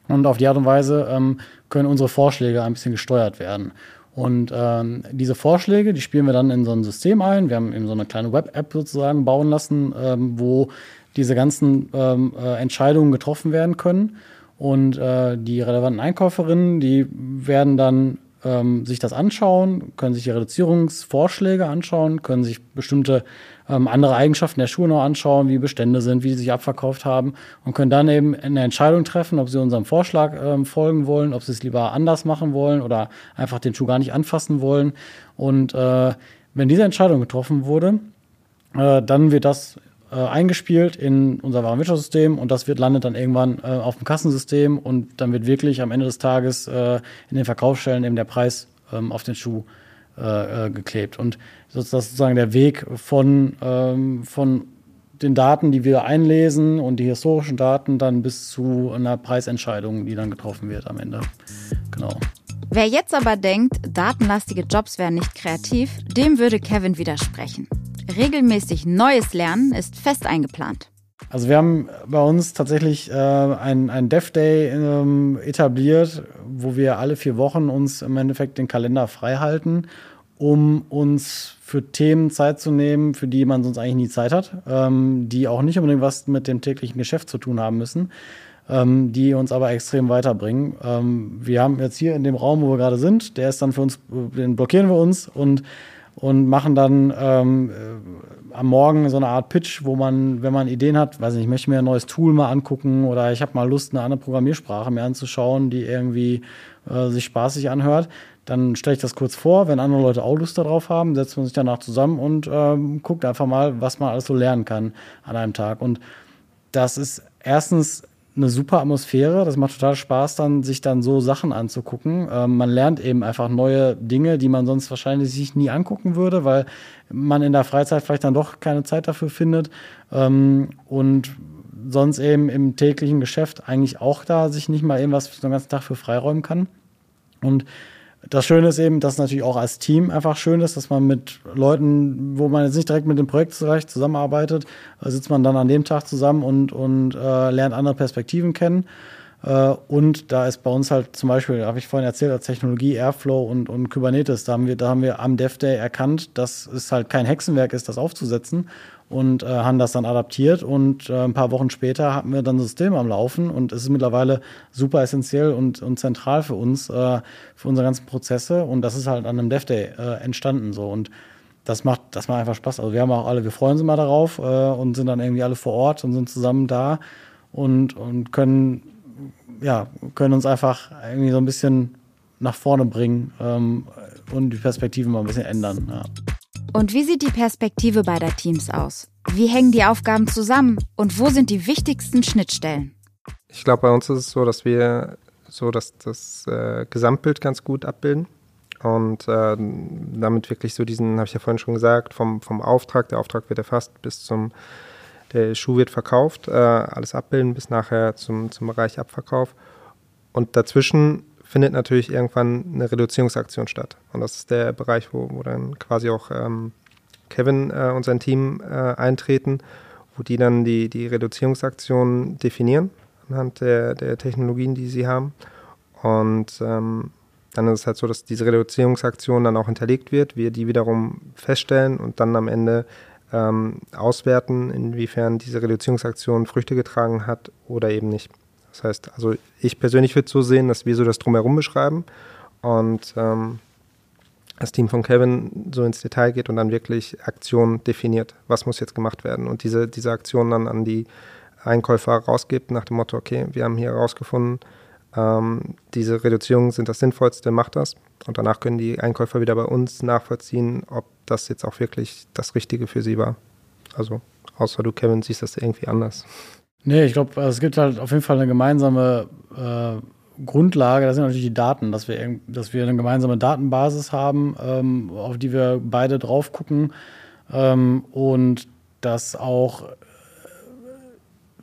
Und 0.08 0.26
auf 0.26 0.36
die 0.36 0.46
Art 0.46 0.58
und 0.58 0.66
Weise 0.66 1.08
ähm, 1.10 1.40
können 1.70 1.88
unsere 1.88 2.10
Vorschläge 2.10 2.62
ein 2.64 2.74
bisschen 2.74 2.92
gesteuert 2.92 3.40
werden. 3.40 3.72
Und 4.14 4.52
ähm, 4.54 5.04
diese 5.10 5.34
Vorschläge, 5.34 5.94
die 5.94 6.02
spielen 6.02 6.26
wir 6.26 6.34
dann 6.34 6.50
in 6.50 6.66
so 6.66 6.72
ein 6.72 6.84
System 6.84 7.22
ein. 7.22 7.48
Wir 7.48 7.56
haben 7.56 7.72
eben 7.72 7.86
so 7.86 7.92
eine 7.92 8.04
kleine 8.04 8.32
Web-App 8.34 8.72
sozusagen 8.74 9.24
bauen 9.24 9.48
lassen, 9.48 9.94
ähm, 9.98 10.38
wo 10.38 10.68
diese 11.16 11.34
ganzen 11.34 11.88
ähm, 11.92 12.32
äh, 12.38 12.60
Entscheidungen 12.60 13.12
getroffen 13.12 13.52
werden 13.52 13.76
können. 13.76 14.16
Und 14.58 14.96
äh, 14.96 15.36
die 15.36 15.60
relevanten 15.60 16.00
Einkäuferinnen, 16.00 16.80
die 16.80 17.06
werden 17.10 17.76
dann 17.76 18.18
ähm, 18.46 18.86
sich 18.86 18.98
das 18.98 19.12
anschauen, 19.12 19.92
können 19.96 20.14
sich 20.14 20.24
die 20.24 20.30
Reduzierungsvorschläge 20.30 21.66
anschauen, 21.66 22.22
können 22.22 22.44
sich 22.44 22.62
bestimmte 22.62 23.24
ähm, 23.68 23.88
andere 23.88 24.14
Eigenschaften 24.14 24.60
der 24.60 24.66
Schuhe 24.66 24.88
noch 24.88 25.02
anschauen, 25.02 25.48
wie 25.48 25.58
Bestände 25.58 26.00
sind, 26.00 26.22
wie 26.22 26.30
sie 26.30 26.36
sich 26.36 26.52
abverkauft 26.52 27.04
haben 27.04 27.34
und 27.64 27.74
können 27.74 27.90
dann 27.90 28.08
eben 28.08 28.34
eine 28.34 28.62
Entscheidung 28.62 29.04
treffen, 29.04 29.38
ob 29.38 29.48
sie 29.48 29.60
unserem 29.60 29.84
Vorschlag 29.84 30.34
ähm, 30.40 30.64
folgen 30.64 31.06
wollen, 31.06 31.34
ob 31.34 31.42
sie 31.42 31.52
es 31.52 31.62
lieber 31.62 31.92
anders 31.92 32.24
machen 32.24 32.52
wollen 32.52 32.80
oder 32.80 33.10
einfach 33.34 33.58
den 33.58 33.74
Schuh 33.74 33.86
gar 33.86 33.98
nicht 33.98 34.12
anfassen 34.12 34.60
wollen. 34.60 34.92
Und 35.36 35.74
äh, 35.74 36.14
wenn 36.54 36.68
diese 36.68 36.84
Entscheidung 36.84 37.20
getroffen 37.20 37.64
wurde, 37.64 37.98
äh, 38.74 39.02
dann 39.02 39.32
wird 39.32 39.44
das 39.44 39.76
äh, 40.10 40.16
eingespielt 40.16 40.96
in 40.96 41.40
unser 41.40 41.64
Warenwirtschaftssystem 41.64 42.38
und 42.38 42.50
das 42.50 42.68
wird 42.68 42.78
landet 42.78 43.04
dann 43.04 43.14
irgendwann 43.14 43.58
äh, 43.58 43.66
auf 43.66 43.96
dem 43.96 44.04
Kassensystem 44.04 44.78
und 44.78 45.20
dann 45.20 45.32
wird 45.32 45.46
wirklich 45.46 45.82
am 45.82 45.90
Ende 45.90 46.06
des 46.06 46.18
Tages 46.18 46.68
äh, 46.68 47.00
in 47.30 47.36
den 47.36 47.44
Verkaufsstellen 47.44 48.04
eben 48.04 48.16
der 48.16 48.24
Preis 48.24 48.68
ähm, 48.92 49.12
auf 49.12 49.22
den 49.22 49.34
Schuh 49.34 49.64
äh, 50.18 50.66
äh, 50.66 50.70
geklebt. 50.70 51.18
Und 51.18 51.38
das 51.74 51.84
ist 51.84 51.90
sozusagen 51.90 52.36
der 52.36 52.52
Weg 52.52 52.86
von, 52.94 53.54
ähm, 53.60 54.24
von 54.24 54.68
den 55.22 55.34
Daten, 55.34 55.72
die 55.72 55.84
wir 55.84 56.04
einlesen 56.04 56.80
und 56.80 56.96
die 56.96 57.04
historischen 57.04 57.56
Daten 57.56 57.98
dann 57.98 58.22
bis 58.22 58.50
zu 58.50 58.92
einer 58.92 59.16
Preisentscheidung, 59.16 60.06
die 60.06 60.14
dann 60.14 60.30
getroffen 60.30 60.68
wird 60.68 60.86
am 60.86 60.98
Ende. 60.98 61.20
Genau. 61.90 62.18
Wer 62.70 62.86
jetzt 62.86 63.14
aber 63.14 63.36
denkt, 63.36 63.76
datenlastige 63.92 64.62
Jobs 64.62 64.98
wären 64.98 65.14
nicht 65.14 65.34
kreativ, 65.34 65.90
dem 66.16 66.38
würde 66.38 66.60
Kevin 66.60 66.98
widersprechen. 66.98 67.68
Regelmäßig 68.14 68.86
neues 68.86 69.34
Lernen 69.34 69.72
ist 69.72 69.96
fest 69.96 70.26
eingeplant. 70.26 70.90
Also 71.30 71.48
wir 71.48 71.56
haben 71.56 71.88
bei 72.06 72.22
uns 72.22 72.52
tatsächlich 72.52 73.10
äh, 73.10 73.14
ein, 73.14 73.90
ein 73.90 74.08
Dev 74.08 74.30
Day 74.32 74.68
ähm, 74.68 75.38
etabliert, 75.42 76.22
wo 76.46 76.76
wir 76.76 76.98
alle 76.98 77.16
vier 77.16 77.36
Wochen 77.36 77.68
uns 77.68 78.02
im 78.02 78.16
Endeffekt 78.16 78.58
den 78.58 78.68
Kalender 78.68 79.08
frei 79.08 79.36
halten, 79.36 79.86
um 80.38 80.82
uns 80.88 81.56
für 81.62 81.90
Themen 81.90 82.30
Zeit 82.30 82.60
zu 82.60 82.70
nehmen, 82.70 83.14
für 83.14 83.26
die 83.26 83.44
man 83.44 83.64
sonst 83.64 83.78
eigentlich 83.78 83.94
nie 83.94 84.08
Zeit 84.08 84.32
hat, 84.32 84.62
ähm, 84.68 85.28
die 85.28 85.48
auch 85.48 85.62
nicht 85.62 85.78
unbedingt 85.78 86.02
was 86.02 86.26
mit 86.26 86.46
dem 86.46 86.60
täglichen 86.60 86.98
Geschäft 86.98 87.28
zu 87.28 87.38
tun 87.38 87.58
haben 87.58 87.78
müssen, 87.78 88.12
ähm, 88.68 89.12
die 89.12 89.34
uns 89.34 89.52
aber 89.52 89.70
extrem 89.70 90.08
weiterbringen. 90.08 90.76
Ähm, 90.82 91.40
wir 91.40 91.62
haben 91.62 91.80
jetzt 91.80 91.96
hier 91.96 92.14
in 92.14 92.24
dem 92.24 92.34
Raum, 92.34 92.60
wo 92.60 92.70
wir 92.70 92.76
gerade 92.76 92.98
sind, 92.98 93.36
der 93.36 93.48
ist 93.48 93.60
dann 93.62 93.72
für 93.72 93.80
uns, 93.80 93.98
den 94.08 94.54
blockieren 94.54 94.88
wir 94.88 94.96
uns 94.96 95.28
und 95.28 95.62
und 96.16 96.48
machen 96.48 96.74
dann 96.74 97.12
ähm, 97.16 97.70
äh, 97.70 98.54
am 98.54 98.66
Morgen 98.66 99.08
so 99.10 99.18
eine 99.18 99.28
Art 99.28 99.50
Pitch, 99.50 99.84
wo 99.84 99.96
man, 99.96 100.42
wenn 100.42 100.52
man 100.52 100.66
Ideen 100.66 100.96
hat, 100.96 101.20
weiß 101.20 101.34
nicht, 101.34 101.42
ich 101.42 101.48
möchte 101.48 101.70
mir 101.70 101.80
ein 101.80 101.84
neues 101.84 102.06
Tool 102.06 102.32
mal 102.32 102.50
angucken 102.50 103.04
oder 103.04 103.30
ich 103.32 103.42
habe 103.42 103.52
mal 103.54 103.68
Lust, 103.68 103.92
eine 103.92 104.02
andere 104.02 104.18
Programmiersprache 104.18 104.90
mir 104.90 105.02
anzuschauen, 105.02 105.68
die 105.68 105.82
irgendwie 105.82 106.40
äh, 106.88 107.08
sich 107.08 107.24
spaßig 107.24 107.68
anhört, 107.68 108.08
dann 108.46 108.76
stelle 108.76 108.94
ich 108.94 109.02
das 109.02 109.14
kurz 109.14 109.34
vor. 109.34 109.68
Wenn 109.68 109.78
andere 109.78 110.00
Leute 110.00 110.22
auch 110.22 110.36
Lust 110.36 110.56
darauf 110.56 110.88
haben, 110.88 111.14
setzt 111.14 111.36
man 111.36 111.44
sich 111.44 111.52
danach 111.52 111.78
zusammen 111.78 112.18
und 112.18 112.48
ähm, 112.50 113.02
guckt 113.02 113.24
einfach 113.26 113.46
mal, 113.46 113.80
was 113.82 113.98
man 113.98 114.10
alles 114.10 114.24
so 114.24 114.34
lernen 114.34 114.64
kann 114.64 114.94
an 115.22 115.36
einem 115.36 115.52
Tag. 115.52 115.82
Und 115.82 116.00
das 116.72 116.96
ist 116.96 117.22
erstens 117.40 118.04
eine 118.36 118.48
super 118.48 118.80
Atmosphäre. 118.80 119.44
Das 119.44 119.56
macht 119.56 119.74
total 119.74 119.96
Spaß, 119.96 120.36
dann 120.36 120.62
sich 120.62 120.80
dann 120.80 121.02
so 121.02 121.20
Sachen 121.20 121.52
anzugucken. 121.52 122.28
Ähm, 122.30 122.56
man 122.56 122.70
lernt 122.70 123.00
eben 123.00 123.22
einfach 123.22 123.48
neue 123.48 123.96
Dinge, 123.96 124.38
die 124.38 124.48
man 124.48 124.66
sonst 124.66 124.90
wahrscheinlich 124.90 125.32
sich 125.32 125.54
nie 125.54 125.70
angucken 125.70 126.16
würde, 126.16 126.44
weil 126.44 126.66
man 127.10 127.42
in 127.42 127.52
der 127.52 127.64
Freizeit 127.64 128.02
vielleicht 128.02 128.24
dann 128.24 128.34
doch 128.34 128.60
keine 128.60 128.82
Zeit 128.82 129.08
dafür 129.08 129.30
findet. 129.30 129.70
Ähm, 130.12 130.70
und 130.86 131.34
sonst 131.88 132.18
eben 132.18 132.48
im 132.48 132.76
täglichen 132.76 133.20
Geschäft 133.20 133.68
eigentlich 133.68 134.00
auch 134.00 134.24
da 134.24 134.48
sich 134.48 134.68
nicht 134.68 134.82
mal 134.82 135.00
eben 135.00 135.12
was 135.12 135.40
den 135.40 135.50
ganzen 135.50 135.68
Tag 135.68 135.82
für 135.82 135.96
freiräumen 135.96 136.42
kann. 136.42 136.68
Und 137.42 137.64
das 138.30 138.44
Schöne 138.44 138.68
ist 138.68 138.78
eben, 138.78 139.00
dass 139.00 139.18
natürlich 139.18 139.44
auch 139.44 139.56
als 139.56 139.78
Team 139.78 140.10
einfach 140.10 140.36
schön 140.36 140.60
ist, 140.60 140.76
dass 140.76 140.90
man 140.90 141.06
mit 141.06 141.40
Leuten, 141.54 142.38
wo 142.38 142.48
man 142.48 142.64
jetzt 142.64 142.74
nicht 142.74 142.88
direkt 142.88 143.06
mit 143.06 143.18
dem 143.18 143.26
Projekt 143.26 143.54
zusammenarbeitet, 143.54 144.64
äh, 145.02 145.10
sitzt 145.10 145.30
man 145.30 145.42
dann 145.42 145.56
an 145.56 145.68
dem 145.68 145.84
Tag 145.84 146.06
zusammen 146.06 146.42
und, 146.42 146.72
und 146.72 147.14
äh, 147.14 147.50
lernt 147.50 147.74
andere 147.74 147.94
Perspektiven 147.94 148.52
kennen. 148.52 148.86
Äh, 149.46 149.74
und 149.88 150.32
da 150.32 150.46
ist 150.46 150.62
bei 150.62 150.70
uns 150.70 150.90
halt 150.90 151.16
zum 151.16 151.28
Beispiel, 151.28 151.64
habe 151.64 151.78
ich 151.78 151.86
vorhin 151.86 152.06
erzählt, 152.06 152.32
als 152.32 152.46
Technologie 152.46 152.94
Airflow 152.94 153.44
und, 153.44 153.68
und 153.68 153.88
Kubernetes, 153.88 154.44
da 154.44 154.52
haben 154.52 154.66
wir, 154.66 154.76
da 154.76 154.88
haben 154.88 155.02
wir 155.02 155.20
am 155.20 155.36
Dev 155.36 155.56
Day 155.58 155.76
erkannt, 155.76 156.36
dass 156.36 156.66
es 156.66 156.92
halt 156.92 157.08
kein 157.08 157.24
Hexenwerk 157.24 157.72
ist, 157.72 157.88
das 157.88 157.96
aufzusetzen 157.96 158.68
und 159.08 159.44
äh, 159.44 159.46
haben 159.46 159.78
das 159.78 159.92
dann 159.92 160.04
adaptiert 160.04 160.64
und 160.64 161.08
äh, 161.08 161.22
ein 161.22 161.32
paar 161.32 161.52
Wochen 161.52 161.70
später 161.70 162.12
hatten 162.12 162.32
wir 162.32 162.42
dann 162.42 162.56
ein 162.56 162.60
System 162.60 162.94
am 162.94 163.06
Laufen 163.06 163.50
und 163.50 163.70
es 163.70 163.84
ist 163.84 163.88
mittlerweile 163.88 164.40
super 164.72 165.00
essentiell 165.02 165.52
und, 165.52 165.80
und 165.80 166.00
zentral 166.00 166.42
für 166.42 166.56
uns, 166.56 166.90
äh, 166.90 167.20
für 167.54 167.68
unsere 167.68 167.86
ganzen 167.86 168.04
Prozesse 168.06 168.64
und 168.64 168.82
das 168.82 168.96
ist 168.96 169.06
halt 169.06 169.26
an 169.26 169.38
einem 169.38 169.48
Dev 169.48 169.64
Day 169.64 169.90
äh, 169.96 170.24
entstanden 170.24 170.72
so 170.72 170.90
und 170.90 171.10
das 171.64 171.84
macht, 171.84 172.00
das 172.12 172.28
macht 172.28 172.40
einfach 172.40 172.54
Spaß. 172.54 172.78
Also 172.78 172.92
wir 172.92 173.00
haben 173.00 173.10
auch 173.10 173.26
alle, 173.26 173.42
wir 173.42 173.50
freuen 173.50 173.72
uns 173.72 173.80
immer 173.80 173.96
darauf 173.96 174.38
äh, 174.38 174.42
und 174.42 174.94
sind 174.94 175.06
dann 175.06 175.20
irgendwie 175.20 175.42
alle 175.42 175.56
vor 175.56 175.72
Ort 175.72 176.04
und 176.04 176.12
sind 176.12 176.28
zusammen 176.28 176.66
da 176.66 177.00
und, 177.52 177.96
und 177.96 178.32
können, 178.32 178.82
ja, 179.60 179.86
können 180.14 180.34
uns 180.34 180.46
einfach 180.46 180.90
irgendwie 181.02 181.30
so 181.30 181.38
ein 181.38 181.44
bisschen 181.44 181.94
nach 182.38 182.54
vorne 182.54 182.84
bringen 182.84 183.32
ähm, 183.40 183.86
und 184.32 184.50
die 184.50 184.58
Perspektive 184.58 185.08
mal 185.08 185.20
ein 185.20 185.26
bisschen 185.26 185.44
ändern. 185.44 185.86
Ja. 185.90 186.04
Und 186.72 186.92
wie 186.92 187.04
sieht 187.04 187.22
die 187.22 187.30
Perspektive 187.30 188.02
beider 188.02 188.34
Teams 188.36 188.70
aus? 188.70 189.08
Wie 189.32 189.46
hängen 189.46 189.72
die 189.72 189.84
Aufgaben 189.84 190.26
zusammen 190.26 190.78
und 190.96 191.18
wo 191.18 191.30
sind 191.30 191.50
die 191.50 191.66
wichtigsten 191.66 192.22
Schnittstellen? 192.22 192.94
Ich 193.48 193.64
glaube, 193.64 193.82
bei 193.82 193.90
uns 193.90 194.10
ist 194.10 194.18
es 194.18 194.30
so, 194.30 194.44
dass 194.44 194.64
wir 194.64 195.16
so 195.48 195.70
dass 195.70 195.96
das 195.98 196.46
äh, 196.46 196.86
Gesamtbild 196.88 197.40
ganz 197.40 197.64
gut 197.64 197.84
abbilden 197.84 198.26
und 198.82 199.26
äh, 199.28 199.56
damit 199.56 200.50
wirklich 200.50 200.74
so 200.74 200.84
diesen, 200.84 201.16
habe 201.16 201.26
ich 201.26 201.32
ja 201.32 201.40
vorhin 201.40 201.58
schon 201.58 201.74
gesagt, 201.74 202.14
vom, 202.14 202.40
vom 202.40 202.60
Auftrag, 202.60 203.08
der 203.08 203.18
Auftrag 203.18 203.48
wird 203.48 203.58
erfasst 203.58 204.02
bis 204.02 204.22
zum, 204.22 204.52
der 205.32 205.54
Schuh 205.54 205.76
wird 205.76 205.90
verkauft, 205.90 206.48
äh, 206.48 206.52
alles 206.52 207.14
abbilden 207.14 207.54
bis 207.54 207.70
nachher 207.70 208.16
zum, 208.16 208.50
zum 208.50 208.68
Bereich 208.68 208.98
Abverkauf. 208.98 209.54
Und 210.32 210.56
dazwischen 210.56 211.24
findet 211.42 211.72
natürlich 211.72 212.12
irgendwann 212.12 212.64
eine 212.74 212.90
Reduzierungsaktion 212.90 213.68
statt. 213.68 213.96
Und 214.12 214.20
das 214.20 214.36
ist 214.36 214.50
der 214.50 214.72
Bereich, 214.72 215.12
wo, 215.12 215.28
wo 215.30 215.42
dann 215.42 215.78
quasi 215.78 216.10
auch 216.10 216.30
ähm, 216.30 216.72
Kevin 217.28 217.70
äh, 217.70 217.92
und 217.94 218.04
sein 218.04 218.20
Team 218.20 218.60
äh, 218.60 218.74
eintreten, 218.74 219.60
wo 220.16 220.22
die 220.22 220.36
dann 220.36 220.64
die, 220.64 220.88
die 220.88 221.06
Reduzierungsaktion 221.06 222.38
definieren 222.38 222.90
anhand 223.28 223.60
der, 223.60 223.94
der 223.94 224.18
Technologien, 224.18 224.74
die 224.74 224.88
sie 224.88 225.06
haben. 225.06 225.34
Und 226.02 226.60
ähm, 226.60 227.10
dann 227.54 227.68
ist 227.68 227.80
es 227.80 227.86
halt 227.86 227.96
so, 227.96 228.06
dass 228.06 228.24
diese 228.24 228.46
Reduzierungsaktion 228.46 229.44
dann 229.44 229.56
auch 229.56 229.66
hinterlegt 229.66 230.12
wird, 230.12 230.36
wir 230.36 230.50
die 230.50 230.66
wiederum 230.66 231.20
feststellen 231.34 231.96
und 231.96 232.20
dann 232.20 232.36
am 232.36 232.48
Ende 232.48 232.86
ähm, 233.32 233.80
auswerten, 233.94 234.70
inwiefern 234.70 235.38
diese 235.38 235.62
Reduzierungsaktion 235.62 236.46
Früchte 236.46 236.74
getragen 236.74 237.26
hat 237.26 237.50
oder 237.66 237.90
eben 237.90 238.08
nicht. 238.08 238.30
Das 238.70 238.84
heißt, 238.84 239.10
also 239.14 239.34
ich 239.60 239.80
persönlich 239.80 240.14
würde 240.14 240.28
so 240.28 240.42
sehen, 240.42 240.68
dass 240.68 240.86
wir 240.86 240.94
so 240.94 241.04
das 241.04 241.18
Drumherum 241.18 241.56
beschreiben 241.56 242.04
und 242.62 243.14
ähm, 243.16 243.58
das 244.58 244.72
Team 244.72 244.88
von 244.88 245.02
Kevin 245.02 245.70
so 245.74 245.84
ins 245.84 246.00
Detail 246.00 246.32
geht 246.32 246.48
und 246.48 246.56
dann 246.56 246.70
wirklich 246.70 247.22
Aktionen 247.24 247.82
definiert, 247.84 248.34
was 248.48 248.66
muss 248.66 248.80
jetzt 248.80 248.94
gemacht 248.94 249.24
werden 249.24 249.46
und 249.46 249.64
diese, 249.64 249.88
diese 249.88 250.10
Aktion 250.10 250.50
dann 250.50 250.68
an 250.68 250.84
die 250.84 251.06
Einkäufer 251.62 252.16
rausgibt 252.16 252.70
nach 252.70 252.84
dem 252.84 252.96
Motto, 252.96 253.16
okay, 253.16 253.46
wir 253.52 253.64
haben 253.64 253.76
hier 253.76 253.92
herausgefunden, 253.92 254.60
ähm, 255.16 255.74
diese 255.94 256.22
Reduzierungen 256.22 256.70
sind 256.70 256.88
das 256.88 256.98
Sinnvollste, 256.98 257.50
macht 257.50 257.76
das. 257.76 257.94
Und 258.26 258.38
danach 258.38 258.60
können 258.60 258.78
die 258.78 259.00
Einkäufer 259.00 259.40
wieder 259.40 259.54
bei 259.54 259.64
uns 259.64 260.02
nachvollziehen, 260.02 260.84
ob 260.88 261.06
das 261.26 261.48
jetzt 261.48 261.64
auch 261.64 261.78
wirklich 261.80 262.26
das 262.34 262.54
Richtige 262.54 262.86
für 262.86 263.02
sie 263.02 263.18
war. 263.18 263.36
Also, 263.94 264.20
außer 264.56 264.82
du, 264.82 264.92
Kevin, 264.92 265.22
siehst 265.22 265.42
das 265.42 265.56
irgendwie 265.56 265.88
anders. 265.88 266.24
Nee, 266.84 267.04
ich 267.04 267.12
glaube, 267.12 267.40
es 267.40 267.60
gibt 267.60 267.78
halt 267.78 267.98
auf 267.98 268.10
jeden 268.10 268.22
Fall 268.22 268.36
eine 268.36 268.46
gemeinsame 268.46 269.28
äh, 269.56 270.44
Grundlage, 270.44 271.06
das 271.06 271.16
sind 271.16 271.24
natürlich 271.24 271.46
die 271.46 271.54
Daten, 271.54 271.92
dass 271.92 272.08
wir, 272.08 272.38
dass 272.46 272.72
wir 272.72 272.82
eine 272.82 272.94
gemeinsame 272.94 273.38
Datenbasis 273.38 274.12
haben, 274.12 274.54
ähm, 274.60 275.10
auf 275.10 275.38
die 275.38 275.52
wir 275.52 275.80
beide 275.82 276.18
drauf 276.18 276.52
gucken 276.52 276.92
ähm, 277.50 278.04
und 278.12 278.68
dass 279.00 279.34
auch 279.34 279.84